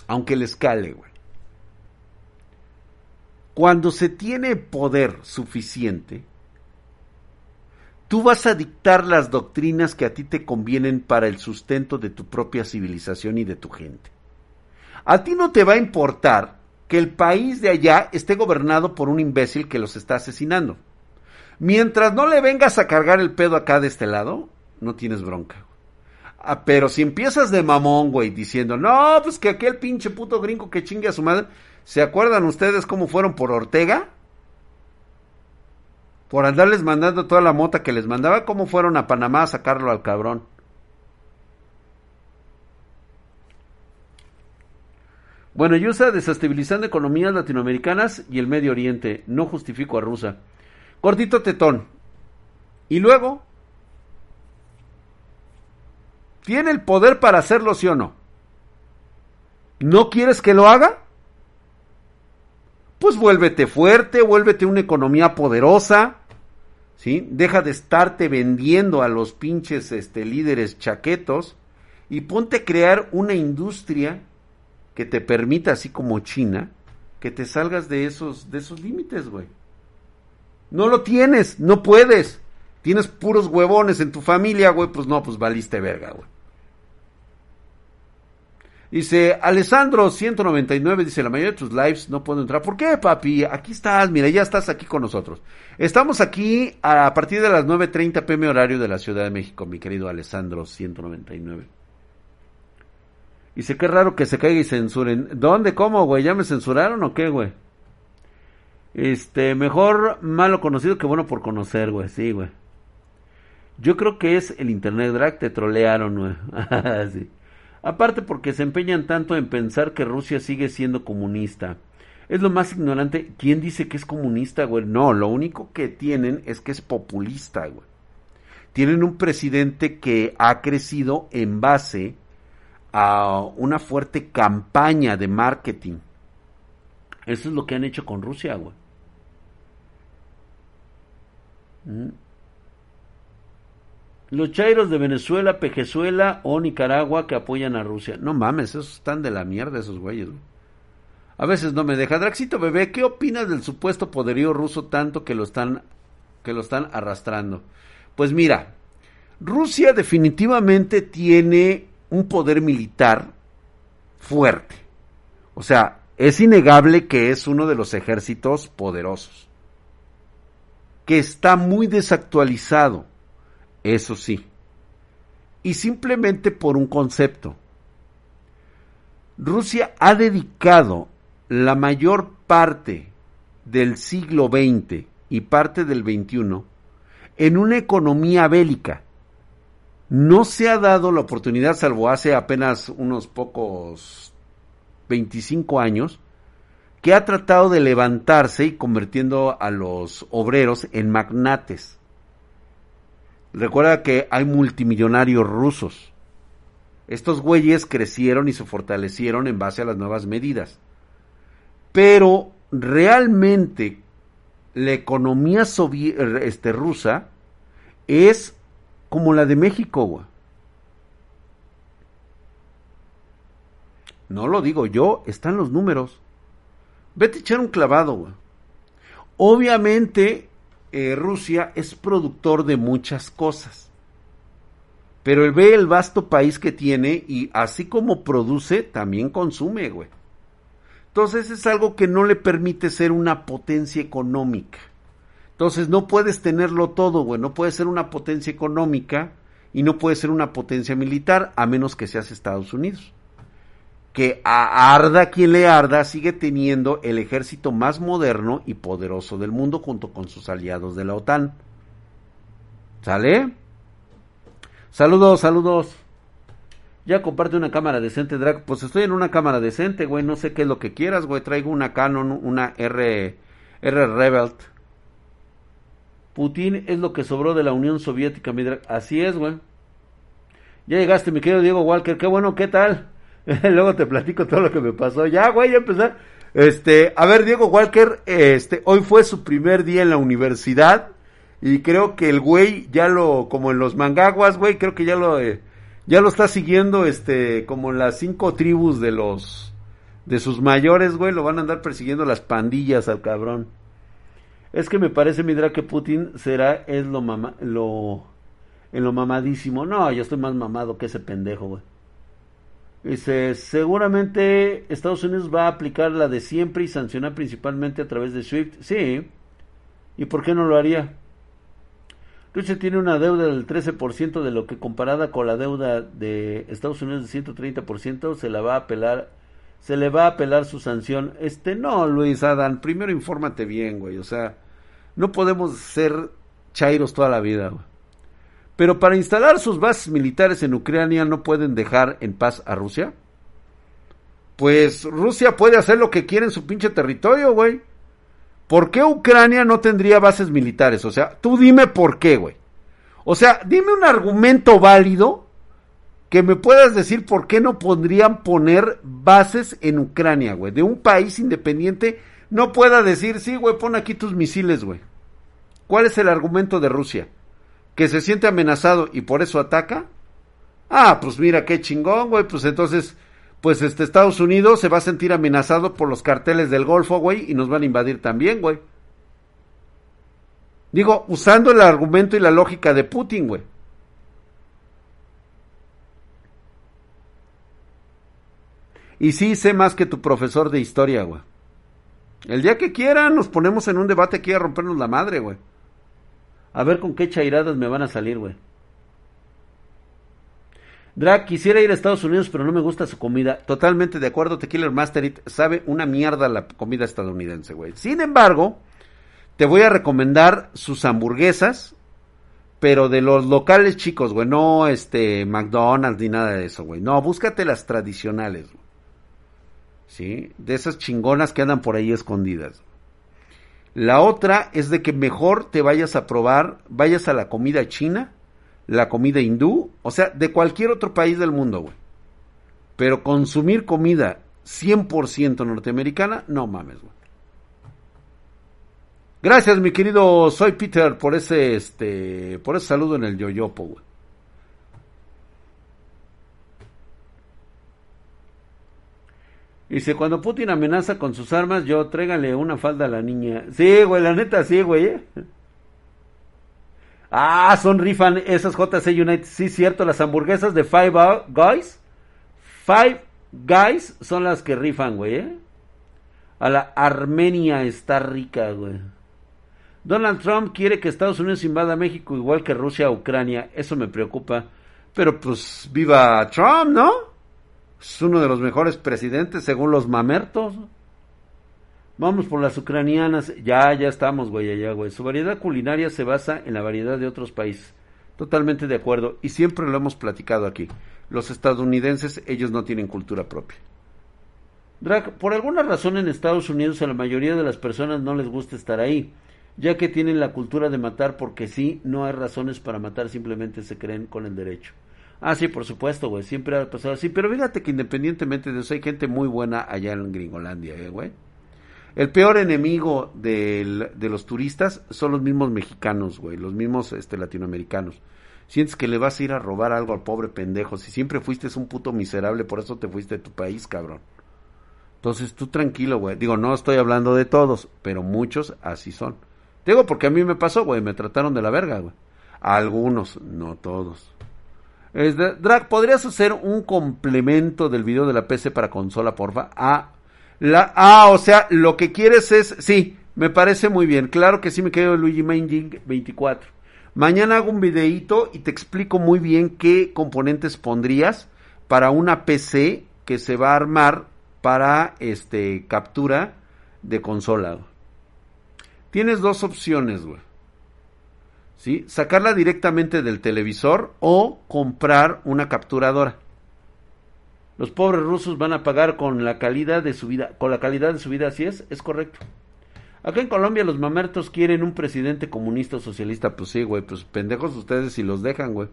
[0.08, 1.12] Aunque les cale, güey.
[3.54, 6.24] Cuando se tiene poder suficiente,
[8.08, 12.10] tú vas a dictar las doctrinas que a ti te convienen para el sustento de
[12.10, 14.12] tu propia civilización y de tu gente.
[15.04, 19.10] A ti no te va a importar que el país de allá esté gobernado por
[19.10, 20.78] un imbécil que los está asesinando.
[21.60, 25.66] Mientras no le vengas a cargar el pedo acá de este lado, no tienes bronca.
[26.40, 30.70] Ah, pero si empiezas de mamón, güey, diciendo, no, pues que aquel pinche puto gringo
[30.70, 31.48] que chingue a su madre,
[31.86, 34.10] ¿se acuerdan ustedes cómo fueron por Ortega?
[36.28, 39.90] Por andarles mandando toda la mota que les mandaba, ¿cómo fueron a Panamá a sacarlo
[39.90, 40.44] al cabrón?
[45.56, 49.24] Bueno, y usa desestabilizando economías latinoamericanas y el Medio Oriente.
[49.28, 50.38] No justifico a Rusia.
[51.00, 51.86] Cortito tetón.
[52.90, 53.44] Y luego,
[56.44, 58.14] ¿tiene el poder para hacerlo, sí o no?
[59.80, 61.00] ¿No quieres que lo haga?
[63.00, 66.18] Pues vuélvete fuerte, vuélvete una economía poderosa,
[66.96, 67.28] ¿sí?
[67.30, 71.58] Deja de estarte vendiendo a los pinches este, líderes chaquetos
[72.10, 74.22] y ponte a crear una industria
[74.94, 76.72] que te permita, así como China,
[77.20, 79.48] que te salgas de esos, de esos límites, güey.
[80.72, 82.40] No lo tienes, no puedes.
[82.82, 86.28] Tienes puros huevones en tu familia, güey, pues no, pues valiste verga, güey.
[88.94, 92.62] Dice, Alessandro 199, dice, la mayoría de tus lives no puedo entrar.
[92.62, 93.44] ¿Por qué, papi?
[93.44, 95.42] Aquí estás, mira, ya estás aquí con nosotros.
[95.80, 99.80] Estamos aquí a partir de las 9.30 pm horario de la Ciudad de México, mi
[99.80, 101.66] querido Alessandro 199.
[103.56, 105.30] Dice, qué raro que se caiga y censuren.
[105.36, 105.76] ¿Dónde?
[105.76, 106.24] ¿Cómo, güey?
[106.24, 107.54] ¿Ya me censuraron o qué, güey?
[108.94, 112.10] Este, mejor malo conocido que bueno por conocer, güey.
[112.10, 112.50] Sí, güey.
[113.78, 116.34] Yo creo que es el Internet Drag, te trolearon, güey.
[117.12, 117.30] sí.
[117.82, 121.78] Aparte porque se empeñan tanto en pensar que Rusia sigue siendo comunista.
[122.30, 123.34] Es lo más ignorante.
[123.38, 124.86] ¿Quién dice que es comunista, güey?
[124.86, 127.86] No, lo único que tienen es que es populista, güey.
[128.72, 132.16] Tienen un presidente que ha crecido en base
[132.94, 135.98] a una fuerte campaña de marketing.
[137.26, 138.74] Eso es lo que han hecho con Rusia, güey.
[141.86, 142.10] Mm.
[144.30, 148.18] Los chairos de Venezuela, Pejezuela o Nicaragua que apoyan a Rusia.
[148.20, 150.30] No mames, esos están de la mierda esos güeyes.
[151.38, 152.20] A veces no me deja.
[152.20, 155.84] Draxito bebé, ¿qué opinas del supuesto poderío ruso tanto que lo están
[156.44, 157.62] que lo están arrastrando?
[158.16, 158.74] Pues mira,
[159.40, 163.34] Rusia definitivamente tiene un poder militar
[164.20, 164.76] fuerte.
[165.56, 169.48] O sea, es innegable que es uno de los ejércitos poderosos.
[171.08, 173.08] Que está muy desactualizado
[173.82, 174.46] eso sí.
[175.64, 177.56] Y simplemente por un concepto.
[179.40, 181.08] Rusia ha dedicado
[181.50, 183.08] la mayor parte
[183.66, 186.62] del siglo XX y parte del XXI
[187.38, 189.02] en una economía bélica.
[190.14, 194.32] No se ha dado la oportunidad, salvo hace apenas unos pocos
[195.10, 196.20] 25 años,
[197.02, 201.98] que ha tratado de levantarse y convirtiendo a los obreros en magnates.
[203.54, 206.14] Recuerda que hay multimillonarios rusos.
[207.08, 210.78] Estos güeyes crecieron y se fortalecieron en base a las nuevas medidas.
[211.92, 214.00] Pero realmente
[214.76, 217.30] la economía este, rusa
[218.08, 218.56] es
[219.14, 220.26] como la de México, güey.
[224.28, 226.20] No lo digo yo, están los números.
[227.14, 228.34] Vete a echar un clavado, güey.
[229.38, 230.50] Obviamente
[230.92, 233.92] eh, Rusia es productor de muchas cosas.
[235.22, 240.10] Pero él ve el vasto país que tiene y así como produce, también consume, güey.
[241.10, 244.80] Entonces es algo que no le permite ser una potencia económica.
[245.64, 247.40] Entonces no puedes tenerlo todo, güey.
[247.40, 249.32] No puedes ser una potencia económica
[249.72, 253.14] y no puedes ser una potencia militar a menos que seas Estados Unidos
[254.12, 259.80] que arda quien le arda, sigue teniendo el ejército más moderno y poderoso del mundo
[259.80, 261.54] junto con sus aliados de la OTAN.
[263.02, 263.54] ¿Sale?
[264.92, 265.96] Saludos, saludos.
[267.06, 268.66] Ya comparte una cámara decente, Drag.
[268.66, 270.26] Pues estoy en una cámara decente, güey.
[270.26, 271.42] No sé qué es lo que quieras, güey.
[271.42, 273.38] Traigo una Canon, una R,
[273.82, 274.73] R Revelt.
[276.34, 278.66] Putin es lo que sobró de la Unión Soviética, mi.
[278.88, 279.56] Así es, güey.
[280.88, 282.18] Ya llegaste, mi querido Diego Walker.
[282.18, 283.08] Qué bueno, ¿qué tal?
[283.64, 285.28] Luego te platico todo lo que me pasó.
[285.28, 286.18] Ya, güey, ya empezar.
[286.54, 291.10] Este, a ver, Diego Walker, este, hoy fue su primer día en la universidad
[291.62, 295.16] y creo que el güey ya lo, como en los mangaguas, güey, creo que ya
[295.16, 295.62] lo, eh,
[296.06, 299.74] ya lo está siguiendo, este, como las cinco tribus de los,
[300.26, 303.68] de sus mayores, güey, lo van a andar persiguiendo las pandillas al cabrón.
[304.74, 308.24] Es que me parece, Midra, que Putin será, es lo mama, lo,
[308.92, 309.86] en lo mamadísimo.
[309.86, 311.84] No, yo estoy más mamado que ese pendejo, güey.
[313.04, 318.34] Dice, seguramente Estados Unidos va a aplicar la de siempre y sancionar principalmente a través
[318.34, 318.82] de SWIFT.
[318.82, 319.28] Sí.
[320.18, 321.14] ¿Y por qué no lo haría?
[322.54, 327.02] Rusia tiene una deuda del 13% de lo que comparada con la deuda de Estados
[327.02, 329.30] Unidos de 130% se la va a apelar
[329.80, 331.34] se le va a apelar su sanción.
[331.42, 334.56] Este no, Luis Adán, primero infórmate bien, güey, o sea,
[335.16, 336.30] no podemos ser
[336.74, 337.84] chairos toda la vida, güey.
[338.76, 343.14] Pero para instalar sus bases militares en Ucrania no pueden dejar en paz a Rusia.
[344.56, 347.82] Pues Rusia puede hacer lo que quiere en su pinche territorio, güey.
[348.68, 351.06] ¿Por qué Ucrania no tendría bases militares?
[351.06, 352.56] O sea, tú dime por qué, güey.
[353.26, 355.48] O sea, dime un argumento válido
[356.30, 360.72] que me puedas decir por qué no podrían poner bases en Ucrania, güey.
[360.72, 362.20] De un país independiente
[362.50, 365.00] no pueda decir, sí, güey, pon aquí tus misiles, güey.
[365.88, 367.28] ¿Cuál es el argumento de Rusia?
[367.96, 370.06] que se siente amenazado y por eso ataca,
[370.90, 373.16] ah, pues mira qué chingón, güey, pues entonces,
[373.62, 377.50] pues este Estados Unidos se va a sentir amenazado por los carteles del Golfo, güey,
[377.50, 378.80] y nos van a invadir también, güey.
[380.92, 383.62] Digo, usando el argumento y la lógica de Putin, güey.
[389.20, 391.42] Y sí sé más que tu profesor de historia, güey.
[392.48, 395.58] El día que quieran nos ponemos en un debate aquí a rompernos la madre, güey.
[396.74, 398.56] A ver con qué chairadas me van a salir, güey.
[401.16, 403.60] Drag, quisiera ir a Estados Unidos, pero no me gusta su comida.
[403.60, 407.94] Totalmente de acuerdo, Tequila Master sabe una mierda la comida estadounidense, güey.
[407.96, 408.80] Sin embargo,
[409.56, 411.96] te voy a recomendar sus hamburguesas,
[412.80, 414.48] pero de los locales chicos, güey.
[414.48, 417.00] No este McDonald's ni nada de eso, güey.
[417.00, 418.83] No, búscate las tradicionales, güey.
[420.14, 420.52] ¿Sí?
[420.60, 422.84] De esas chingonas que andan por ahí escondidas.
[423.96, 428.32] La otra es de que mejor te vayas a probar, vayas a la comida china
[428.88, 431.94] la comida hindú, o sea, de cualquier otro país del mundo, güey.
[432.96, 437.14] Pero consumir comida 100% norteamericana, no mames, güey.
[439.42, 444.04] Gracias, mi querido Soy Peter, por ese, este, por ese saludo en el yoyopo, güey.
[449.94, 453.66] Dice, cuando Putin amenaza con sus armas, yo trégale una falda a la niña.
[453.74, 455.06] Sí, güey, la neta, sí, güey.
[455.06, 455.24] ¿eh?
[457.30, 459.44] Ah, son rifan esas JC United.
[459.44, 462.00] Sí, cierto, las hamburguesas de Five Guys.
[462.88, 463.22] Five
[463.52, 465.36] Guys son las que rifan, güey.
[465.36, 465.58] ¿eh?
[466.58, 469.00] A la Armenia está rica, güey.
[470.04, 473.70] Donald Trump quiere que Estados Unidos invada México igual que Rusia a Ucrania.
[473.76, 474.66] Eso me preocupa.
[475.14, 477.33] Pero pues viva Trump, ¿no?
[478.04, 480.76] Es uno de los mejores presidentes según los mamertos.
[482.18, 483.54] Vamos por las ucranianas.
[483.64, 485.10] Ya, ya estamos, güey, allá, güey.
[485.10, 487.94] Su variedad culinaria se basa en la variedad de otros países.
[488.36, 489.38] Totalmente de acuerdo.
[489.42, 490.90] Y siempre lo hemos platicado aquí.
[491.30, 493.78] Los estadounidenses, ellos no tienen cultura propia.
[495.00, 498.50] Drag, por alguna razón en Estados Unidos a la mayoría de las personas no les
[498.50, 499.32] gusta estar ahí,
[499.78, 503.82] ya que tienen la cultura de matar porque sí, no hay razones para matar, simplemente
[503.82, 504.94] se creen con el derecho.
[505.46, 508.94] Ah, sí, por supuesto, güey, siempre ha pasado así, pero fíjate que independientemente de eso
[508.94, 511.34] hay gente muy buena allá en Gringolandia, ¿eh, güey.
[512.16, 518.22] El peor enemigo de los turistas son los mismos mexicanos, güey, los mismos este, latinoamericanos.
[518.68, 520.96] Sientes que le vas a ir a robar algo al pobre pendejo.
[520.96, 524.22] Si siempre fuiste un puto miserable, por eso te fuiste de tu país, cabrón.
[525.16, 526.38] Entonces tú tranquilo, güey.
[526.38, 529.36] Digo, no estoy hablando de todos, pero muchos así son.
[529.86, 531.02] Digo, porque a mí me pasó, güey.
[531.02, 532.14] Me trataron de la verga, güey.
[532.62, 534.33] algunos, no todos.
[535.14, 539.70] Es Drag, ¿podrías hacer un complemento del video de la PC para consola, porfa?
[539.76, 540.10] Ah,
[540.60, 544.28] la, ah, o sea, lo que quieres es, sí, me parece muy bien.
[544.28, 546.72] Claro que sí me quedo Luigi Manjing 24.
[547.14, 551.48] Mañana hago un videito y te explico muy bien qué componentes pondrías
[551.88, 554.26] para una PC que se va a armar
[554.62, 556.56] para este captura
[557.04, 557.78] de consola.
[559.12, 560.40] Tienes dos opciones, güey.
[561.84, 562.06] ¿Sí?
[562.08, 566.38] Sacarla directamente del televisor o comprar una capturadora.
[567.78, 571.12] Los pobres rusos van a pagar con la calidad de su vida, con la calidad
[571.12, 572.40] de su vida, así es, es correcto.
[573.22, 577.26] Acá en Colombia los mamertos quieren un presidente comunista o socialista, pues sí, güey, pues
[577.26, 578.88] pendejos ustedes si los dejan, güey.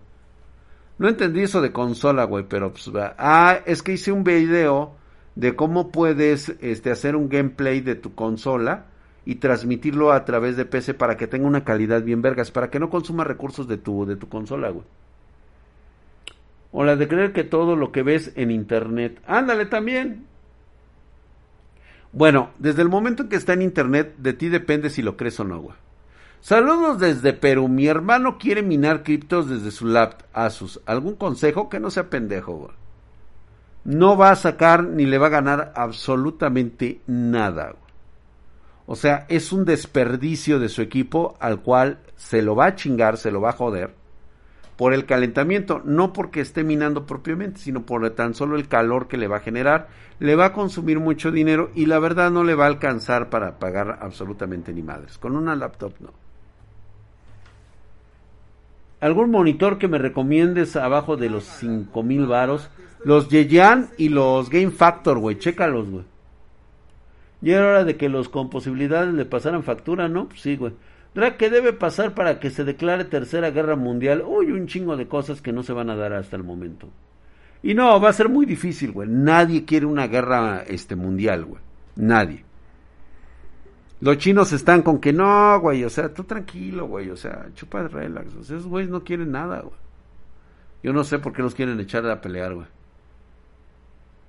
[0.98, 4.96] No entendí eso de consola, güey, pero pues ah, es que hice un video
[5.36, 8.86] de cómo puedes este hacer un gameplay de tu consola
[9.24, 12.80] y transmitirlo a través de PC para que tenga una calidad bien vergas, para que
[12.80, 14.84] no consuma recursos de tu de tu consola, güey.
[16.72, 19.20] O la de creer que todo lo que ves en internet.
[19.26, 20.26] Ándale también.
[22.12, 25.38] Bueno, desde el momento en que está en internet, de ti depende si lo crees
[25.40, 25.76] o no, güey.
[26.40, 27.68] Saludos desde Perú.
[27.68, 30.80] Mi hermano quiere minar criptos desde su lab Asus.
[30.86, 31.68] ¿Algún consejo?
[31.68, 32.72] Que no sea pendejo, güey.
[33.84, 37.89] No va a sacar ni le va a ganar absolutamente nada, güey.
[38.92, 43.18] O sea, es un desperdicio de su equipo al cual se lo va a chingar,
[43.18, 43.94] se lo va a joder
[44.76, 49.16] por el calentamiento, no porque esté minando propiamente, sino por tan solo el calor que
[49.16, 49.86] le va a generar,
[50.18, 53.60] le va a consumir mucho dinero y la verdad no le va a alcanzar para
[53.60, 55.18] pagar absolutamente ni madres.
[55.18, 56.10] Con una laptop no.
[58.98, 62.70] ¿Algún monitor que me recomiendes abajo de los 5000 varos?
[63.04, 66.09] Los Yeyan y los Game Factor, güey, chécalos, güey.
[67.40, 70.28] Ya era hora de que los con posibilidades le pasaran factura, ¿no?
[70.28, 70.72] Pues sí, güey.
[71.38, 74.22] ¿qué debe pasar para que se declare tercera guerra mundial?
[74.26, 76.88] Uy, un chingo de cosas que no se van a dar hasta el momento.
[77.62, 79.08] Y no, va a ser muy difícil, güey.
[79.08, 81.62] Nadie quiere una guerra este, mundial, güey.
[81.96, 82.44] Nadie.
[84.00, 85.84] Los chinos están con que no, güey.
[85.84, 87.10] O sea, tú tranquilo, güey.
[87.10, 88.34] O sea, chupa de relax.
[88.34, 89.78] Esos güeyes no quieren nada, güey.
[90.82, 92.66] Yo no sé por qué los quieren echar a pelear, güey.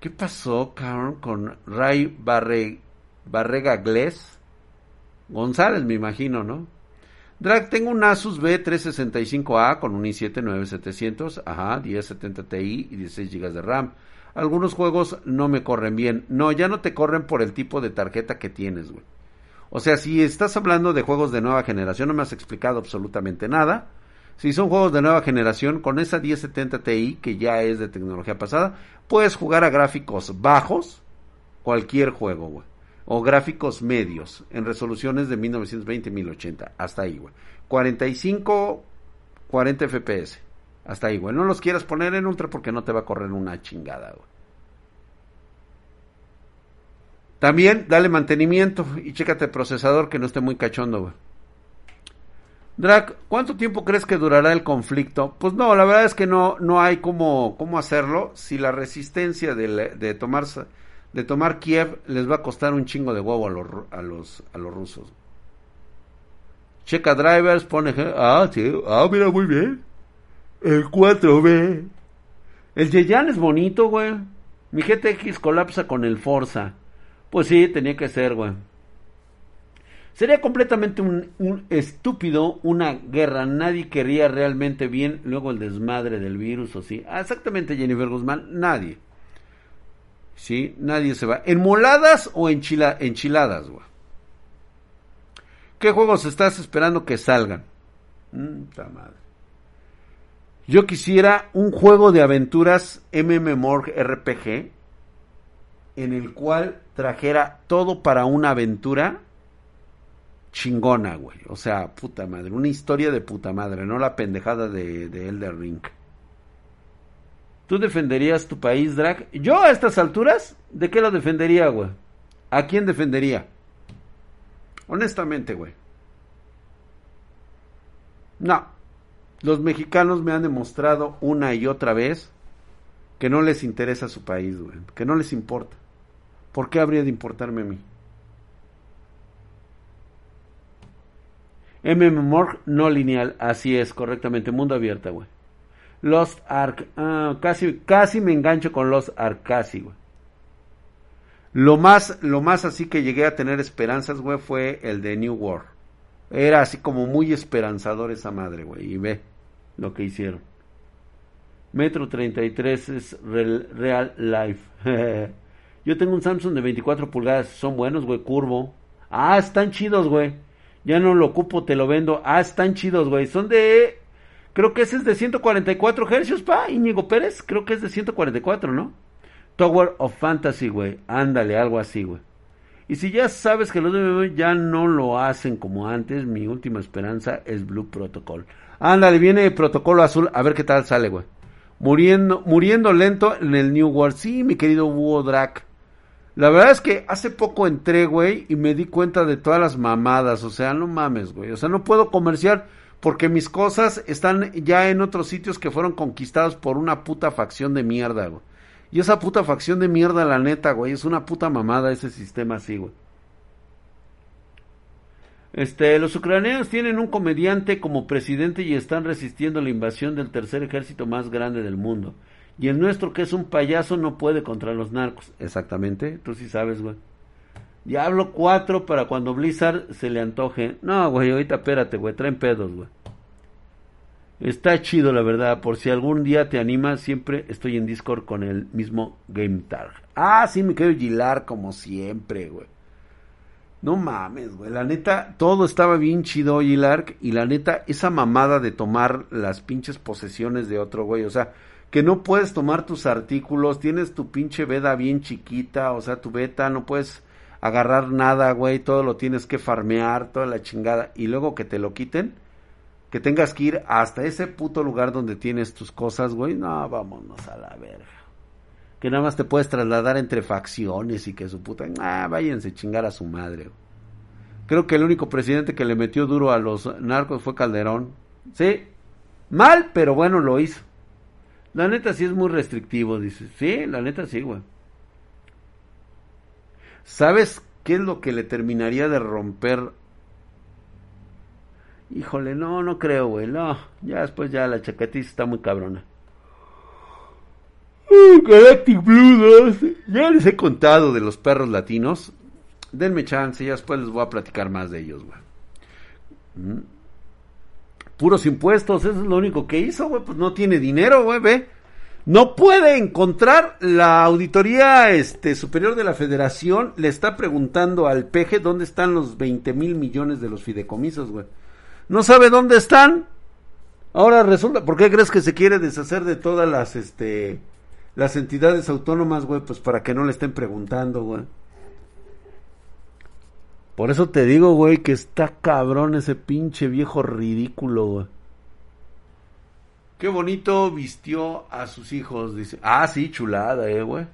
[0.02, 2.80] ¿Qué pasó, cabrón, con Ray Barre,
[3.26, 4.40] Barrega Glés?
[5.30, 6.68] González, me imagino, ¿no?
[7.40, 13.52] Drag, tengo un Asus B365A con un i7 9700, ajá, 1070 Ti y 16 GB
[13.52, 13.94] de RAM.
[14.36, 16.26] algunos juegos no me corren bien.
[16.30, 19.04] No, ya no te corren por el tipo de tarjeta que tienes, güey.
[19.72, 23.48] O sea, si estás hablando de juegos de nueva generación, no me has explicado absolutamente
[23.48, 23.88] nada.
[24.38, 28.38] Si son juegos de nueva generación, con esa 1070 Ti, que ya es de tecnología
[28.38, 28.76] pasada,
[29.08, 31.02] puedes jugar a gráficos bajos,
[31.64, 32.71] cualquier juego, güey.
[33.14, 36.72] O gráficos medios, en resoluciones de 1920-1080.
[36.78, 37.34] Hasta ahí, güey.
[37.68, 38.86] 45,
[39.50, 40.40] 40 FPS.
[40.86, 41.36] Hasta ahí, güey.
[41.36, 44.30] No los quieras poner en ultra porque no te va a correr una chingada, güey.
[47.40, 51.14] También dale mantenimiento y chécate el procesador que no esté muy cachondo, güey.
[52.78, 55.36] Drac, ¿cuánto tiempo crees que durará el conflicto?
[55.38, 59.54] Pues no, la verdad es que no, no hay cómo, cómo hacerlo si la resistencia
[59.54, 60.14] de, de,
[61.14, 64.44] de tomar Kiev les va a costar un chingo de huevo a los, a los,
[64.54, 65.12] a los rusos.
[66.86, 67.94] Checa drivers, pone...
[68.16, 69.84] Ah, sí, ah, mira, muy bien.
[70.62, 71.88] El 4B.
[72.76, 74.14] El Yeyan es bonito, güey.
[74.72, 76.74] Mi GTX colapsa con el Forza.
[77.30, 78.54] Pues sí, tenía que ser, güey.
[80.14, 83.46] Sería completamente un, estúpido una guerra.
[83.46, 87.04] Nadie quería realmente bien luego el desmadre del virus o sí.
[87.08, 88.60] Ah, exactamente, Jennifer Guzmán.
[88.60, 88.98] Nadie.
[90.36, 91.42] Sí, nadie se va.
[91.46, 93.86] ¿Enmoladas o enchila, enchiladas, güey?
[95.80, 97.64] ¿Qué juegos estás esperando que salgan?
[98.32, 98.64] Mm,
[98.94, 99.16] madre.
[100.68, 104.72] Yo quisiera un juego de aventuras MMORG RPG
[105.96, 109.22] en el cual trajera todo para una aventura
[110.52, 111.38] chingona, güey.
[111.48, 112.52] O sea, puta madre.
[112.52, 115.82] Una historia de puta madre, no la pendejada de, de Elder Ring.
[117.72, 119.32] ¿Tú defenderías tu país, Drag?
[119.32, 121.88] Yo a estas alturas, ¿de qué lo defendería, güey?
[122.50, 123.48] ¿A quién defendería?
[124.88, 125.72] Honestamente, güey.
[128.40, 128.66] No.
[129.40, 132.30] Los mexicanos me han demostrado una y otra vez
[133.20, 134.78] que no les interesa su país, güey.
[134.94, 135.78] Que no les importa.
[136.52, 137.80] ¿Por qué habría de importarme a mí?
[141.84, 145.28] MMORG no lineal, así es, correctamente, mundo abierto, güey.
[146.02, 149.96] Lost Ark, ah, casi, casi me engancho con Lost Ark, casi, güey.
[151.54, 155.34] Lo más, lo más así que llegué a tener esperanzas, güey, fue el de New
[155.34, 155.68] World.
[156.30, 159.22] Era así como muy esperanzador esa madre, güey, y ve
[159.78, 160.42] lo que hicieron.
[161.74, 164.62] Metro 33 es real, real life.
[165.86, 168.74] Yo tengo un Samsung de 24 pulgadas, son buenos, güey, curvo.
[169.10, 170.34] Ah, están chidos, güey.
[170.84, 172.22] Ya no lo ocupo, te lo vendo.
[172.24, 173.28] Ah, están chidos, güey.
[173.28, 174.00] Son de.
[174.54, 176.70] Creo que ese es de 144 hercios, pa.
[176.70, 177.42] Íñigo Pérez.
[177.44, 178.94] Creo que es de 144, ¿no?
[179.56, 181.00] Tower of Fantasy, güey.
[181.08, 182.22] Ándale, algo así, güey.
[182.88, 186.82] Y si ya sabes que los de ya no lo hacen como antes, mi última
[186.82, 188.46] esperanza es Blue Protocol.
[188.80, 191.24] Ándale, viene el protocolo azul, a ver qué tal sale, güey.
[191.80, 194.18] Muriendo, muriendo lento en el New World.
[194.18, 195.66] Sí, mi querido Búho Drac.
[196.36, 199.78] La verdad es que hace poco entré, güey, y me di cuenta de todas las
[199.78, 200.44] mamadas.
[200.44, 201.52] O sea, no mames, güey.
[201.52, 202.68] O sea, no puedo comerciar
[203.02, 207.74] porque mis cosas están ya en otros sitios que fueron conquistados por una puta facción
[207.74, 208.44] de mierda, güey.
[208.92, 212.56] Y esa puta facción de mierda, la neta, güey, es una puta mamada ese sistema
[212.56, 212.92] así, güey.
[215.54, 220.64] Este, los ucranianos tienen un comediante como presidente y están resistiendo la invasión del tercer
[220.64, 222.14] ejército más grande del mundo.
[222.60, 225.32] Y el nuestro, que es un payaso, no puede contra los narcos.
[225.40, 226.96] Exactamente, tú sí sabes, güey.
[227.84, 230.78] Diablo 4 para cuando Blizzard se le antoje.
[230.82, 232.88] No, güey, ahorita espérate, güey, traen pedos, güey.
[234.40, 235.62] Está chido, la verdad.
[235.62, 239.92] Por si algún día te animas, siempre estoy en Discord con el mismo Game Tag.
[240.16, 242.68] Ah, sí, me quiero gilar como siempre, güey.
[243.84, 244.72] No mames, güey.
[244.72, 247.18] La neta, todo estaba bien chido, Gilark.
[247.22, 251.24] Y la neta, esa mamada de tomar las pinches posesiones de otro, güey.
[251.24, 251.54] O sea,
[251.92, 256.32] que no puedes tomar tus artículos, tienes tu pinche veda bien chiquita, o sea, tu
[256.32, 257.22] beta, no puedes
[257.62, 261.80] agarrar nada, güey, todo lo tienes que farmear, toda la chingada, y luego que te
[261.80, 262.34] lo quiten,
[263.12, 267.48] que tengas que ir hasta ese puto lugar donde tienes tus cosas, güey, no, vámonos
[267.48, 268.06] a la verga.
[269.00, 273.06] Que nada más te puedes trasladar entre facciones y que su puta, ah, váyanse chingar
[273.06, 273.70] a su madre.
[274.68, 278.12] Creo que el único presidente que le metió duro a los narcos fue Calderón.
[278.54, 278.84] Sí,
[279.50, 280.82] mal, pero bueno, lo hizo.
[281.74, 283.48] La neta sí es muy restrictivo, dice.
[283.58, 284.62] Sí, la neta sí, güey.
[287.04, 289.92] ¿Sabes qué es lo que le terminaría de romper?
[292.10, 293.48] Híjole, no, no creo, güey.
[293.48, 296.04] No, ya después ya la chaquetita está muy cabrona.
[298.44, 299.78] Galactic Blue 2.
[300.08, 302.34] Ya les he contado de los perros latinos.
[302.92, 305.40] Denme chance, ya después les voy a platicar más de ellos, güey.
[306.56, 306.82] Mm
[308.22, 311.68] puros impuestos, eso es lo único que hizo, güey, pues no tiene dinero, güey, ve.
[312.26, 316.94] No puede encontrar la auditoría este, superior de la federación.
[316.98, 321.46] Le está preguntando al peje dónde están los 20 mil millones de los fideicomisos, güey.
[322.10, 323.26] No sabe dónde están.
[324.14, 327.60] Ahora resulta, ¿por qué crees que se quiere deshacer de todas las, este,
[328.16, 329.62] las entidades autónomas, güey?
[329.62, 331.44] Pues para que no le estén preguntando, güey.
[333.96, 338.26] Por eso te digo, güey, que está cabrón ese pinche viejo ridículo, güey.
[340.22, 342.78] Qué bonito vistió a sus hijos, dice.
[342.84, 344.28] Ah, sí, chulada, eh, güey.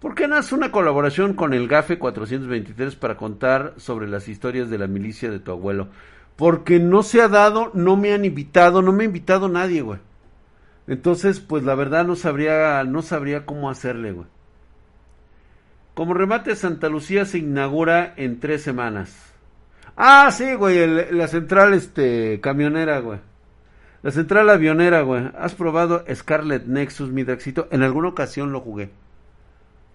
[0.00, 4.68] ¿Por qué no hace una colaboración con el GAFE 423 para contar sobre las historias
[4.68, 5.90] de la milicia de tu abuelo?
[6.34, 10.00] Porque no se ha dado, no me han invitado, no me ha invitado nadie, güey.
[10.88, 14.26] Entonces, pues la verdad no sabría, no sabría cómo hacerle, güey.
[15.94, 19.32] Como remate, Santa Lucía se inaugura en tres semanas.
[19.96, 23.20] Ah, sí, güey, la central, este, camionera, güey.
[24.02, 25.30] La central avionera, güey.
[25.36, 27.66] ¿Has probado Scarlet Nexus, mi Draxito?
[27.70, 28.90] En alguna ocasión lo jugué.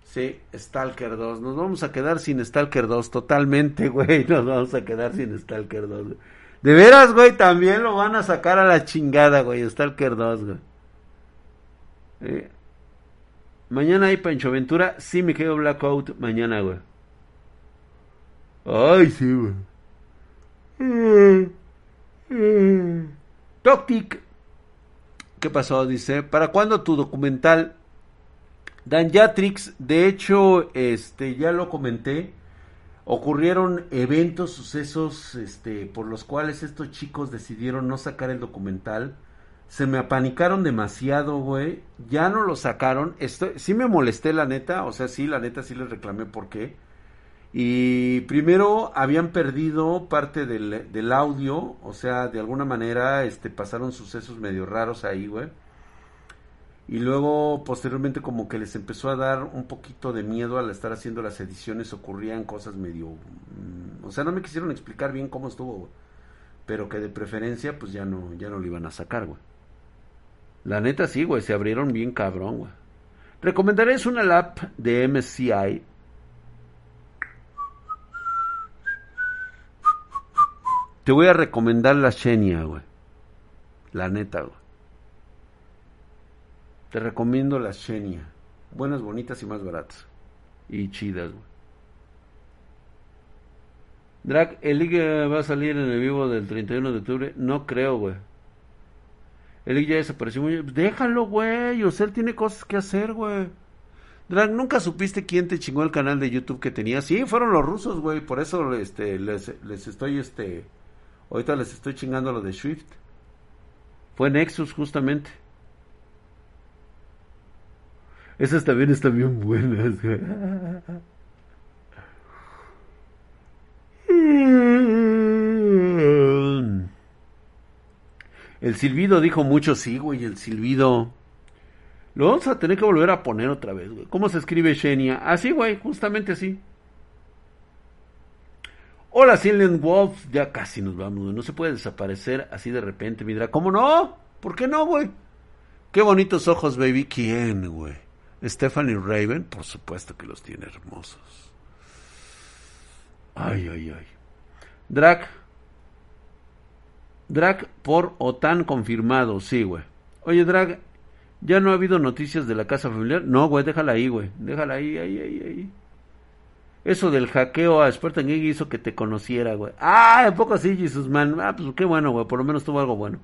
[0.04, 1.42] Sí, Stalker 2.
[1.42, 3.12] Nos vamos a quedar sin Stalker 2.
[3.12, 4.26] Totalmente, güey.
[4.26, 6.08] Nos vamos a quedar sin Stalker 2.
[6.62, 7.38] De veras, güey.
[7.38, 9.68] También lo van a sacar a la chingada, güey.
[9.70, 10.58] Stalker 2, güey.
[13.70, 14.96] Mañana hay Pancho Ventura.
[15.00, 16.78] Sí, me quedo Blackout mañana, güey.
[18.66, 19.54] Ay, sí, güey.
[20.80, 21.63] Mm.
[23.64, 24.20] Toctic.
[25.40, 25.86] ¿Qué pasó?
[25.86, 27.76] Dice, ¿para cuándo tu documental?
[28.86, 32.34] Dan Yatrix, de hecho, este, ya lo comenté,
[33.06, 39.16] ocurrieron eventos, sucesos, este, por los cuales estos chicos decidieron no sacar el documental.
[39.70, 41.82] Se me apanicaron demasiado, güey.
[42.10, 43.16] Ya no lo sacaron.
[43.20, 44.84] Estoy, sí me molesté, la neta.
[44.84, 46.76] O sea, sí, la neta sí les reclamé por qué.
[47.56, 53.92] Y primero habían perdido parte del, del, audio, o sea, de alguna manera este, pasaron
[53.92, 55.50] sucesos medio raros ahí, güey.
[56.88, 60.92] Y luego, posteriormente, como que les empezó a dar un poquito de miedo al estar
[60.92, 63.10] haciendo las ediciones, ocurrían cosas medio...
[63.10, 65.92] Mm, o sea, no me quisieron explicar bien cómo estuvo, güey.
[66.66, 69.40] Pero que de preferencia, pues ya no, ya no lo iban a sacar, güey.
[70.64, 72.72] La neta sí, güey, se abrieron bien cabrón, güey.
[73.42, 75.84] Recomendaré es una lap de MCI
[81.04, 82.82] Te voy a recomendar la Xenia, güey.
[83.92, 84.56] La neta, güey.
[86.92, 88.30] Te recomiendo la Xenia.
[88.72, 90.08] Buenas, bonitas y más baratas.
[90.70, 91.44] Y chidas, güey.
[94.24, 97.34] Drag, ¿el Liga va a salir en el vivo del 31 de octubre?
[97.36, 98.16] No creo, güey.
[99.66, 100.62] El Liga ya desapareció muy...
[100.62, 101.84] Déjalo, güey.
[101.84, 103.50] O sea, él tiene cosas que hacer, güey.
[104.30, 107.02] Drag, ¿nunca supiste quién te chingó el canal de YouTube que tenía?
[107.02, 108.22] Sí, fueron los rusos, güey.
[108.22, 110.64] Por eso este, les, les estoy, este
[111.34, 112.86] Ahorita les estoy chingando lo de Swift.
[114.16, 115.32] Fue Nexus justamente.
[118.38, 119.96] Esas también están bien buenas.
[128.62, 131.12] El silbido dijo mucho, sí, güey, el silbido.
[132.14, 134.06] Lo vamos a tener que volver a poner otra vez, güey.
[134.06, 135.16] ¿Cómo se escribe Xenia?
[135.16, 136.60] Así, güey, justamente así.
[139.16, 143.50] Hola Silent Wolf, ya casi nos vamos, no se puede desaparecer así de repente, Midra.
[143.50, 144.18] ¿Cómo no?
[144.40, 145.12] ¿Por qué no, güey?
[145.92, 147.06] Qué bonitos ojos, baby.
[147.06, 147.94] ¿Quién, güey?
[148.44, 151.52] Stephanie Raven, por supuesto que los tiene hermosos.
[153.36, 154.08] Ay, ay, ay.
[154.90, 155.30] Drac.
[157.28, 159.84] Drac por OTAN confirmado, sí, güey.
[160.22, 160.80] Oye, Drag,
[161.42, 163.24] ¿ya no ha habido noticias de la casa familiar?
[163.24, 164.32] No, güey, déjala ahí, güey.
[164.40, 165.70] Déjala ahí, ahí, ahí, ahí.
[166.86, 169.74] Eso del hackeo a Spartan Geek hizo que te conociera, güey.
[169.80, 171.40] Ah, un poco así, Jesus Man.
[171.40, 172.28] Ah, pues qué bueno, güey.
[172.28, 173.20] Por lo menos tuvo algo bueno.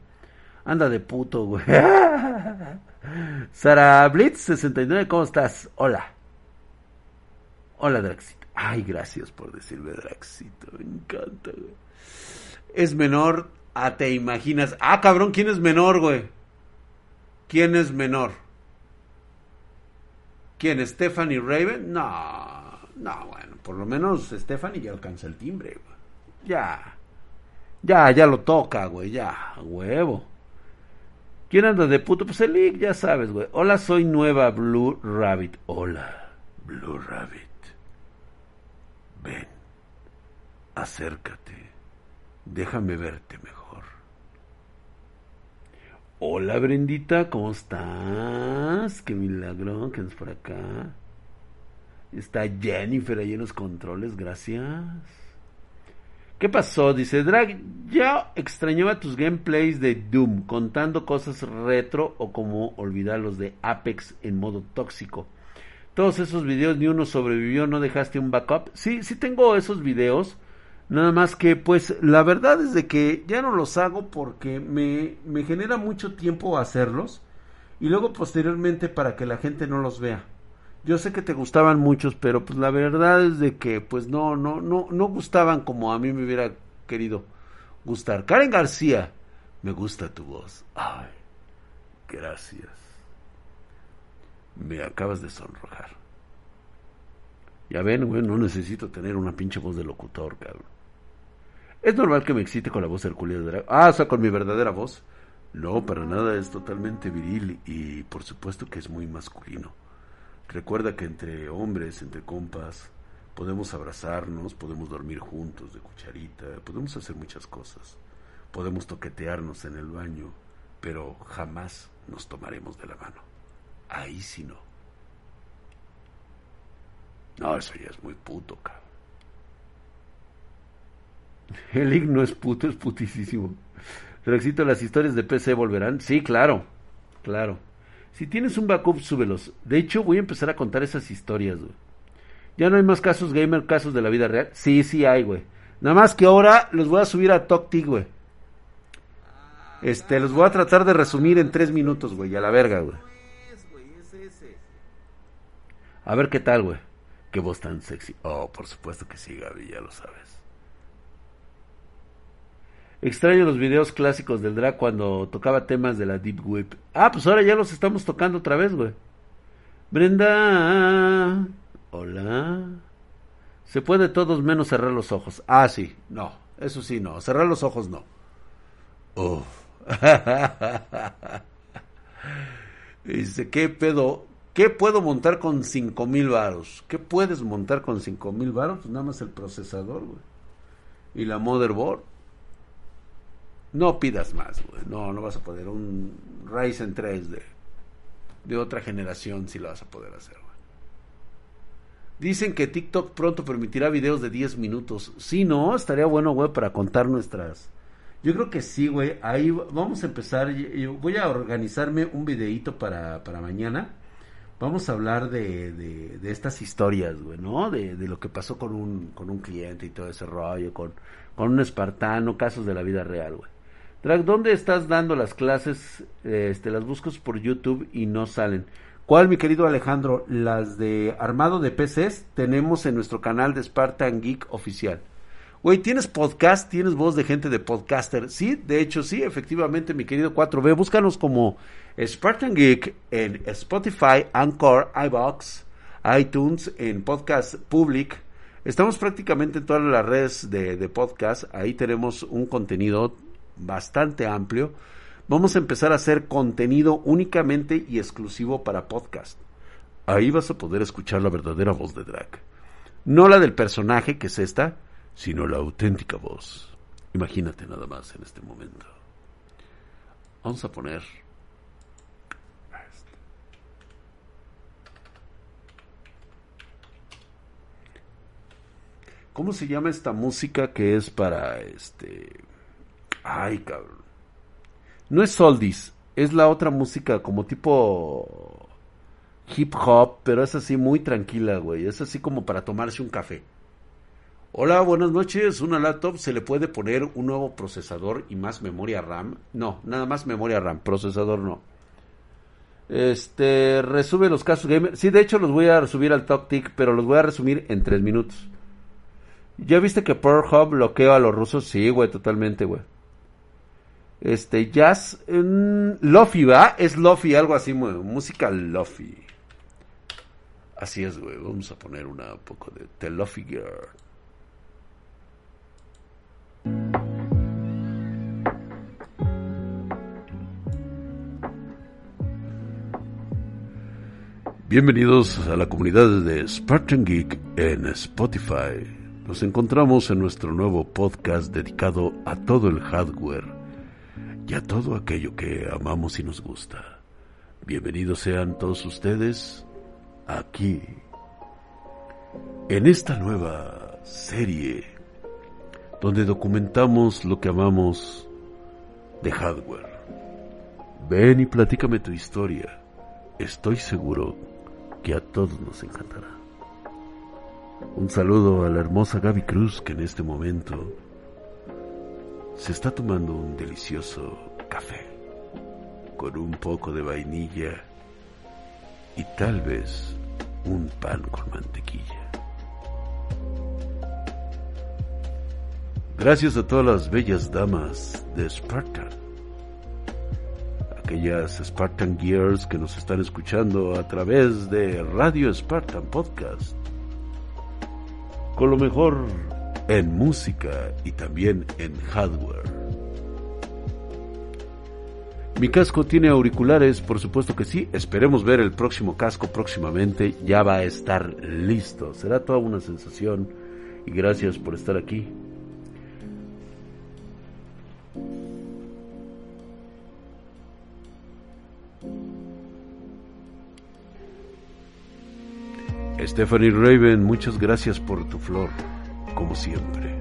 [0.64, 1.66] Anda de puto, güey.
[3.52, 5.70] Sara Blitz 69, ¿cómo estás?
[5.76, 6.14] Hola.
[7.80, 8.48] Hola, Draxito.
[8.54, 10.68] Ay, gracias por decirme Draxito.
[10.78, 11.74] Me encanta, güey.
[12.74, 14.78] Es menor a te imaginas.
[14.80, 16.30] Ah, cabrón, ¿quién es menor, güey?
[17.48, 18.32] ¿Quién es menor?
[20.58, 20.86] ¿Quién?
[20.86, 21.94] ¿Stephanie Raven?
[21.94, 22.59] No.
[23.00, 25.78] No, bueno, por lo menos Stephanie ya alcanza el timbre.
[26.46, 26.96] Ya.
[27.82, 30.26] Ya, ya lo toca, güey, ya, huevo.
[31.50, 32.26] ¿Quién anda de puto?
[32.26, 33.48] Pues el ya sabes, güey.
[33.54, 35.58] Hola, soy nueva Blue Rabbit.
[35.66, 36.30] Hola,
[36.66, 37.48] Blue Rabbit.
[39.24, 39.48] Ven,
[40.76, 41.72] acércate.
[42.46, 43.84] Déjame verte mejor.
[46.20, 49.02] Hola, Brendita, ¿cómo estás?
[49.02, 50.94] Qué milagro que es por acá.
[52.12, 54.66] Está Jennifer ahí en los controles, gracias.
[56.40, 56.94] ¿Qué pasó?
[56.94, 63.38] Dice Drag, ya extrañaba tus gameplays de Doom, contando cosas retro o como olvidar los
[63.38, 65.28] de Apex en modo tóxico.
[65.94, 68.70] Todos esos videos ni uno sobrevivió, no dejaste un backup.
[68.74, 70.38] Sí, sí tengo esos videos.
[70.88, 75.18] Nada más que, pues, la verdad es de que ya no los hago porque me,
[75.26, 77.22] me genera mucho tiempo hacerlos.
[77.82, 80.24] Y luego posteriormente para que la gente no los vea.
[80.84, 84.36] Yo sé que te gustaban muchos, pero pues la verdad es de que pues no,
[84.36, 86.54] no, no, no gustaban como a mí me hubiera
[86.88, 87.24] querido
[87.84, 88.26] gustar.
[88.26, 89.12] Karen García,
[89.62, 90.64] me gusta tu voz.
[90.76, 91.10] Ay,
[92.08, 92.70] gracias.
[94.56, 96.00] Me acabas de sonrojar.
[97.70, 100.64] Ya ven, güey, no necesito tener una pinche voz de locutor, cabrón.
[101.82, 104.30] Es normal que me excite con la voz hercúlea de Ah, o sea, con mi
[104.30, 105.04] verdadera voz.
[105.54, 109.74] No, para nada, es totalmente viril y por supuesto que es muy masculino.
[110.50, 112.90] Recuerda que entre hombres, entre compas,
[113.36, 117.98] podemos abrazarnos, podemos dormir juntos de cucharita, podemos hacer muchas cosas.
[118.52, 120.34] Podemos toquetearnos en el baño,
[120.82, 123.22] pero jamás nos tomaremos de la mano.
[123.90, 124.58] Ahí sí no.
[127.38, 128.84] No, eso ya es muy puto, cabrón.
[131.74, 133.54] El no es puto, es putísimo.
[134.26, 136.02] éxito las historias de PC volverán.
[136.02, 136.66] Sí, claro,
[137.22, 137.69] claro.
[138.14, 139.54] Si tienes un backup, súbelos.
[139.64, 141.72] De hecho, voy a empezar a contar esas historias, güey.
[142.58, 144.50] Ya no hay más casos gamer, casos de la vida real.
[144.54, 145.44] Sí, sí hay, güey.
[145.80, 148.06] Nada más que ahora los voy a subir a TokTik, güey.
[149.82, 152.36] Este, los voy a tratar de resumir en tres minutos, güey.
[152.36, 152.98] A la verga, güey.
[156.04, 156.78] A ver qué tal, güey.
[157.32, 158.16] Qué voz tan sexy.
[158.24, 160.39] Oh, por supuesto que sí, Gaby, ya lo sabes.
[163.02, 166.74] Extraño los videos clásicos del drag cuando tocaba temas de la Deep Whip.
[166.94, 168.92] Ah, pues ahora ya los estamos tocando otra vez, güey.
[169.90, 171.48] Brenda.
[171.92, 172.68] Hola.
[173.64, 175.42] Se puede todos menos cerrar los ojos.
[175.48, 175.96] Ah, sí.
[176.10, 176.34] No.
[176.60, 177.22] Eso sí, no.
[177.22, 178.04] Cerrar los ojos no.
[179.16, 179.46] Uf.
[183.06, 184.26] Dice, ¿qué pedo?
[184.54, 186.84] ¿Qué puedo montar con cinco mil varos?
[186.90, 188.80] ¿Qué puedes montar con cinco mil varos?
[188.80, 190.20] Pues nada más el procesador, güey.
[191.16, 192.02] Y la motherboard.
[193.74, 194.82] No pidas más, güey.
[194.88, 195.68] No, no vas a poder.
[195.68, 196.14] Un
[196.46, 197.44] Ryzen 3 de,
[198.46, 200.50] de otra generación si lo vas a poder hacer, güey.
[202.20, 205.14] Dicen que TikTok pronto permitirá videos de 10 minutos.
[205.18, 207.70] Sí, no, estaría bueno, güey, para contar nuestras.
[208.24, 209.18] Yo creo que sí, güey.
[209.22, 210.54] Ahí vamos a empezar.
[211.00, 213.96] Voy a organizarme un videito para, para mañana.
[214.60, 217.72] Vamos a hablar de, de, de estas historias, güey, ¿no?
[217.72, 220.92] De, de, lo que pasó con un, con un cliente y todo ese rollo, con,
[221.36, 223.50] con un espartano, casos de la vida real, güey.
[224.02, 226.06] Drag, ¿dónde estás dando las clases?
[226.24, 228.66] Este, las buscas por YouTube y no salen.
[229.06, 230.24] ¿Cuál, mi querido Alejandro?
[230.30, 235.02] Las de armado de PCs tenemos en nuestro canal de Spartan Geek oficial.
[235.64, 236.70] Güey, ¿tienes podcast?
[236.70, 238.30] ¿Tienes voz de gente de podcaster?
[238.30, 240.78] Sí, de hecho sí, efectivamente, mi querido 4B.
[240.78, 241.58] Búscanos como
[242.02, 245.66] Spartan Geek en Spotify, Anchor, iBox,
[246.18, 248.22] iTunes, en Podcast Public.
[248.64, 251.44] Estamos prácticamente en todas las redes de, de podcast.
[251.54, 253.18] Ahí tenemos un contenido
[253.60, 254.74] bastante amplio,
[255.28, 259.40] vamos a empezar a hacer contenido únicamente y exclusivo para podcast.
[260.06, 262.42] Ahí vas a poder escuchar la verdadera voz de Drag.
[263.06, 264.78] No la del personaje, que es esta,
[265.14, 266.76] sino la auténtica voz.
[267.14, 268.86] Imagínate nada más en este momento.
[270.44, 271.04] Vamos a poner...
[279.34, 282.30] ¿Cómo se llama esta música que es para este
[283.24, 284.00] Ay, cabrón.
[285.10, 288.68] No es Soldis, es la otra música como tipo
[289.56, 291.86] hip hop, pero es así muy tranquila, güey.
[291.86, 293.42] Es así como para tomarse un café.
[294.52, 295.62] Hola, buenas noches.
[295.62, 299.38] Una laptop se le puede poner un nuevo procesador y más memoria RAM.
[299.54, 301.62] No, nada más memoria RAM, procesador no.
[302.90, 304.98] Este, resume los casos gamer.
[304.98, 307.84] Sí, de hecho los voy a resumir al Top pero los voy a resumir en
[307.84, 308.50] tres minutos.
[309.58, 311.66] ¿Ya viste que Hub bloqueó a los rusos?
[311.66, 312.82] Sí, güey, totalmente, güey.
[314.22, 316.76] Este, jazz, um, lofi, ¿va?
[316.78, 319.18] Es lofi, algo así, música lofi.
[320.76, 321.38] Así es, güey.
[321.38, 323.88] Vamos a poner una un poco de The Lofi Girl.
[334.68, 338.86] Bienvenidos a la comunidad de Spartan Geek en Spotify.
[339.28, 343.59] Nos encontramos en nuestro nuevo podcast dedicado a todo el hardware
[344.50, 347.00] y a todo aquello que amamos y nos gusta.
[347.68, 349.64] Bienvenidos sean todos ustedes
[350.26, 350.82] aquí,
[352.68, 354.86] en esta nueva serie
[356.02, 358.28] donde documentamos lo que amamos
[359.22, 360.00] de hardware.
[361.08, 362.82] Ven y platícame tu historia.
[363.38, 364.36] Estoy seguro
[365.04, 366.30] que a todos nos encantará.
[367.96, 370.92] Un saludo a la hermosa Gaby Cruz que en este momento
[372.60, 374.38] se está tomando un delicioso
[374.68, 375.08] café
[376.18, 377.82] con un poco de vainilla
[379.16, 380.14] y tal vez
[380.66, 382.30] un pan con mantequilla.
[386.18, 389.08] Gracias a todas las bellas damas de Spartan.
[390.98, 396.76] Aquellas Spartan Gears que nos están escuchando a través de Radio Spartan Podcast.
[398.58, 399.28] Con lo mejor
[399.90, 402.64] en música y también en hardware.
[405.60, 407.90] Mi casco tiene auriculares, por supuesto que sí.
[407.92, 410.36] Esperemos ver el próximo casco próximamente.
[410.46, 412.14] Ya va a estar listo.
[412.14, 413.50] Será toda una sensación.
[414.06, 415.28] Y gracias por estar aquí.
[426.26, 428.70] Stephanie Raven, muchas gracias por tu flor,
[429.36, 430.16] como siempre.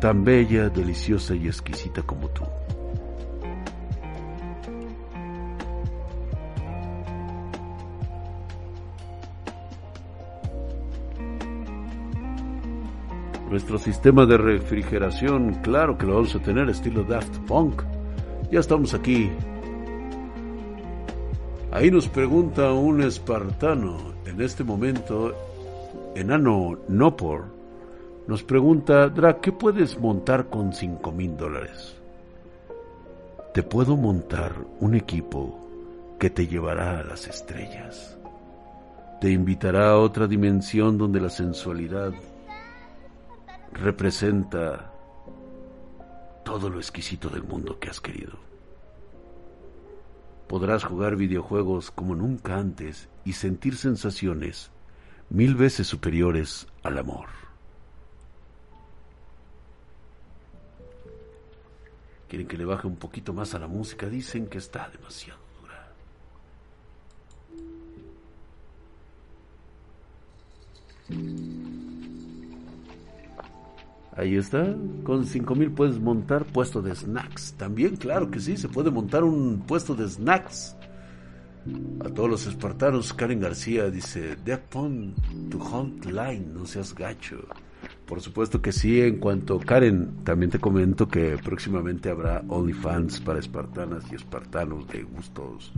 [0.00, 2.44] Tan bella, deliciosa y exquisita como tú.
[13.50, 17.82] Nuestro sistema de refrigeración, claro que lo vamos a tener estilo Daft Punk.
[18.50, 19.30] Ya estamos aquí.
[21.72, 25.34] Ahí nos pregunta un espartano, en este momento,
[26.14, 27.55] enano Nopor,
[28.26, 31.96] nos pregunta, Dra, ¿qué puedes montar con cinco mil dólares?
[33.54, 35.60] Te puedo montar un equipo
[36.18, 38.18] que te llevará a las estrellas.
[39.20, 42.12] Te invitará a otra dimensión donde la sensualidad
[43.72, 44.92] representa
[46.44, 48.34] todo lo exquisito del mundo que has querido.
[50.48, 54.70] Podrás jugar videojuegos como nunca antes y sentir sensaciones
[55.28, 57.45] mil veces superiores al amor.
[62.28, 65.92] Quieren que le baje un poquito más a la música, dicen que está demasiado dura.
[74.16, 74.74] Ahí está,
[75.04, 77.52] con cinco mil puedes montar puesto de snacks.
[77.54, 80.74] También, claro que sí, se puede montar un puesto de snacks.
[82.04, 85.14] A todos los espartanos, Karen García dice, de upon
[85.50, 87.38] to hunt line, no seas gacho.
[88.06, 93.40] Por supuesto que sí, en cuanto Karen, también te comento que próximamente habrá OnlyFans para
[93.40, 95.72] espartanas y espartanos de gustos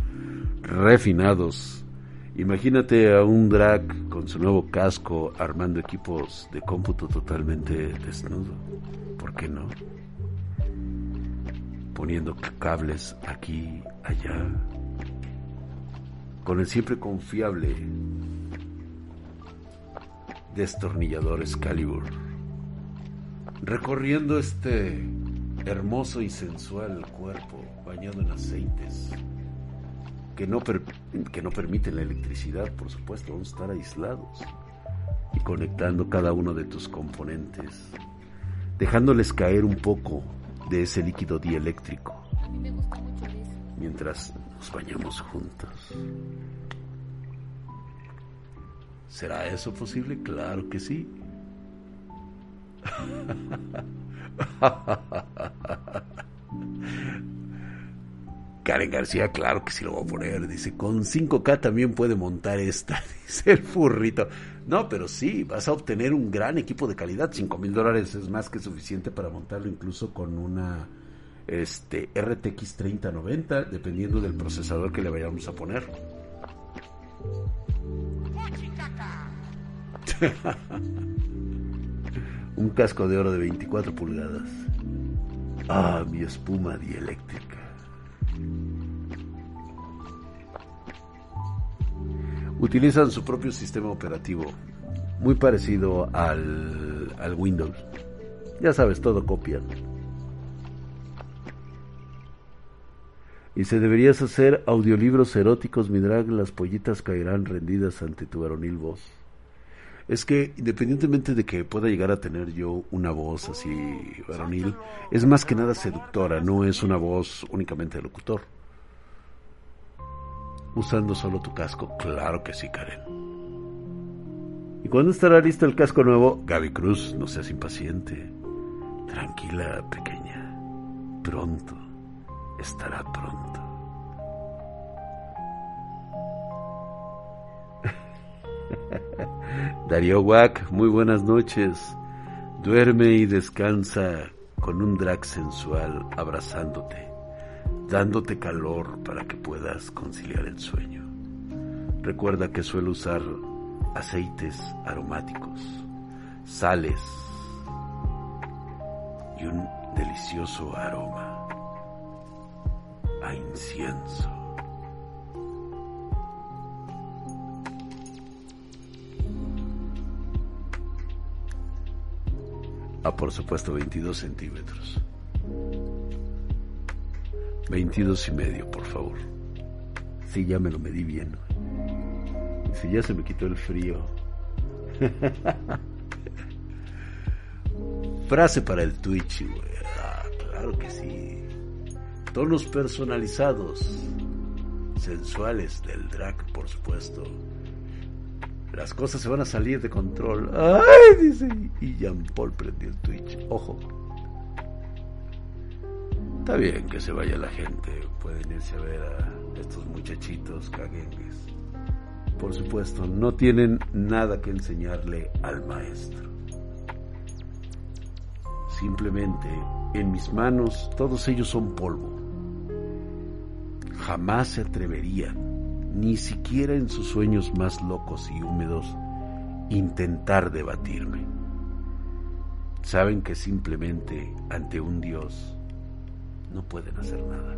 [0.63, 1.85] refinados.
[2.37, 8.53] Imagínate a un drag con su nuevo casco armando equipos de cómputo totalmente desnudo.
[9.19, 9.67] ¿Por qué no?
[11.95, 14.47] Poniendo cables aquí, allá.
[16.45, 17.75] Con el siempre confiable
[20.59, 22.03] destornillador Excalibur.
[23.63, 25.09] Recorriendo este
[25.65, 29.13] hermoso y sensual cuerpo bañado en aceites
[30.35, 34.41] que no, que no permiten la electricidad, por supuesto, vamos a estar aislados
[35.33, 37.93] y conectando cada uno de tus componentes,
[38.79, 40.25] dejándoles caer un poco
[40.71, 42.21] de ese líquido dieléctrico
[43.77, 45.95] mientras nos bañamos juntos.
[49.09, 50.23] ¿Será eso posible?
[50.23, 51.09] Claro que sí.
[58.69, 60.47] Karen García, claro que sí lo voy a poner.
[60.47, 63.03] Dice, con 5K también puede montar esta.
[63.27, 64.29] Dice el furrito.
[64.67, 67.31] No, pero sí, vas a obtener un gran equipo de calidad.
[67.33, 70.87] 5 mil dólares es más que suficiente para montarlo incluso con una
[71.47, 75.91] este, RTX 3090, dependiendo del procesador que le vayamos a poner.
[82.57, 84.49] un casco de oro de 24 pulgadas.
[85.69, 87.59] Ah, mi espuma dieléctrica.
[92.61, 94.45] utilizan su propio sistema operativo,
[95.21, 97.77] muy parecido al, al Windows.
[98.61, 99.63] Ya sabes, todo copian.
[103.55, 108.77] Y si deberías hacer audiolibros eróticos, mi drag, las pollitas caerán rendidas ante tu varonil
[108.77, 109.01] voz.
[110.09, 113.69] Es que independientemente de que pueda llegar a tener yo una voz así
[114.27, 114.75] varonil,
[115.11, 118.41] es más que nada seductora, no es una voz únicamente de locutor
[120.79, 121.97] usando solo tu casco?
[121.99, 123.01] Claro que sí, Karen.
[124.85, 126.43] ¿Y cuándo estará listo el casco nuevo?
[126.47, 128.33] Gaby Cruz, no seas impaciente.
[129.09, 130.57] Tranquila, pequeña.
[131.23, 131.77] Pronto
[132.59, 133.61] estará pronto.
[139.89, 141.97] Darío Wack, muy buenas noches.
[142.63, 147.09] Duerme y descansa con un drag sensual abrazándote,
[147.89, 151.05] dándote calor para que puedas conciliar el sueño.
[152.03, 153.23] Recuerda que suelo usar
[153.95, 155.61] aceites aromáticos,
[156.45, 157.01] sales
[159.41, 159.65] y un
[159.97, 161.47] delicioso aroma
[163.23, 164.38] a incienso.
[173.19, 175.01] Por supuesto, 22 centímetros.
[177.69, 179.19] 22 y medio, por favor.
[180.27, 181.37] Sí, ya me lo medí bien.
[182.75, 184.07] Sí, ya se me quitó el frío.
[188.29, 189.61] Frase para el Twitch, güey.
[190.01, 191.43] Ah, claro que sí.
[192.33, 193.81] Tonos personalizados.
[194.97, 197.25] Sensuales del drag, por supuesto.
[198.79, 200.53] Las cosas se van a salir de control.
[200.55, 201.17] ¡Ay!
[201.21, 201.49] Dice.
[201.81, 203.37] Y Jean Paul prendió el Twitch.
[203.49, 203.77] Ojo.
[206.39, 207.91] Está bien que se vaya la gente.
[208.21, 211.49] Pueden irse a ver a estos muchachitos caguengues.
[212.39, 216.31] Por supuesto, no tienen nada que enseñarle al maestro.
[218.79, 219.49] Simplemente,
[219.95, 222.17] en mis manos, todos ellos son polvo.
[224.07, 225.48] Jamás se atreverían,
[225.95, 228.87] ni siquiera en sus sueños más locos y húmedos,
[229.71, 231.25] intentar debatirme.
[232.83, 235.57] Saben que simplemente ante un Dios
[236.53, 237.57] no pueden hacer nada.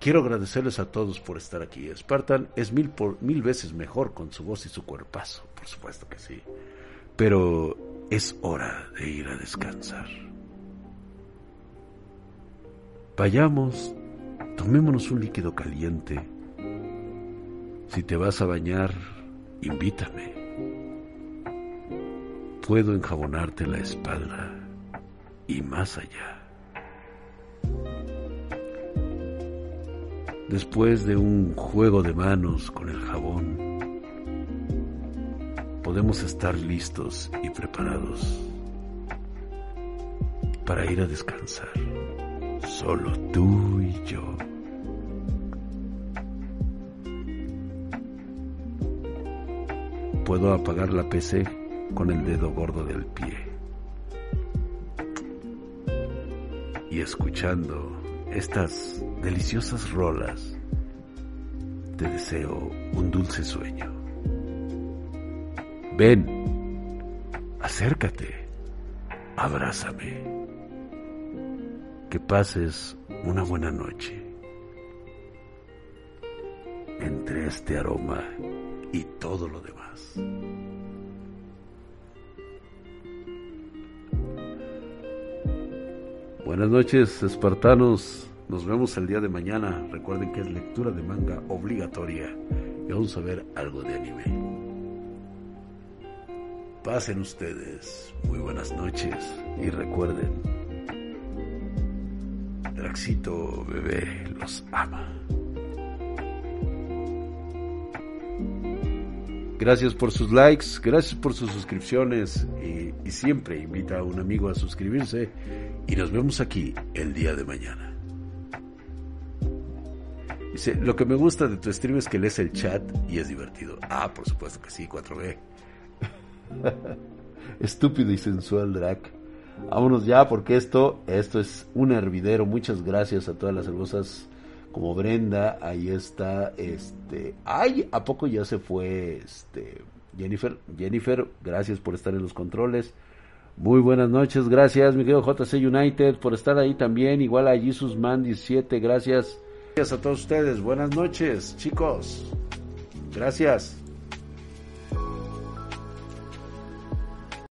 [0.00, 1.90] Quiero agradecerles a todos por estar aquí.
[1.96, 6.06] Spartan es mil, por, mil veces mejor con su voz y su cuerpazo, por supuesto
[6.06, 6.42] que sí.
[7.16, 10.06] Pero es hora de ir a descansar.
[13.16, 13.94] Vayamos,
[14.56, 16.20] tomémonos un líquido caliente.
[17.86, 18.92] Si te vas a bañar,
[19.62, 20.34] invítame.
[22.66, 24.52] Puedo enjabonarte la espalda
[25.46, 26.40] y más allá.
[30.48, 34.00] Después de un juego de manos con el jabón,
[35.84, 38.40] podemos estar listos y preparados
[40.66, 41.68] para ir a descansar,
[42.64, 44.36] solo tú y yo.
[50.24, 51.44] Puedo apagar la PC
[51.94, 53.54] con el dedo gordo del pie
[56.94, 57.90] y escuchando
[58.30, 60.56] estas deliciosas rolas,
[61.96, 63.92] te deseo un dulce sueño.
[65.96, 66.24] Ven,
[67.60, 68.46] acércate,
[69.36, 70.33] abrázame,
[72.14, 74.22] que pases una buena noche
[77.00, 78.22] entre este aroma
[78.92, 80.14] y todo lo demás.
[86.46, 88.30] Buenas noches, espartanos.
[88.48, 89.84] Nos vemos el día de mañana.
[89.90, 92.32] Recuerden que es lectura de manga obligatoria
[92.88, 94.24] y vamos a ver algo de anime.
[96.84, 99.16] Pasen ustedes muy buenas noches
[99.60, 100.53] y recuerden,
[102.94, 105.04] Draxito bebé los ama.
[109.58, 114.54] Gracias por sus likes, gracias por sus suscripciones y, siempre invita a un amigo a
[114.54, 115.28] suscribirse
[115.88, 117.92] y nos vemos aquí el día de mañana.
[120.52, 123.26] Dice, lo que me gusta de tu stream es que lees el chat y es
[123.26, 123.76] divertido.
[123.82, 125.36] Ah, por supuesto que sí, 4B.
[127.58, 129.23] Estúpido y sensual drag.
[129.70, 132.46] Vámonos ya porque esto, esto es un hervidero.
[132.46, 134.28] Muchas gracias a todas las hermosas
[134.74, 139.82] como Brenda, ahí está, este, ay, ¿a poco ya se fue, este,
[140.18, 140.58] Jennifer?
[140.76, 142.92] Jennifer, gracias por estar en los controles.
[143.56, 147.96] Muy buenas noches, gracias, mi querido JC United, por estar ahí también, igual a Jesus
[147.96, 149.38] Man 17, gracias.
[149.76, 152.24] Gracias a todos ustedes, buenas noches, chicos.
[153.14, 153.83] Gracias.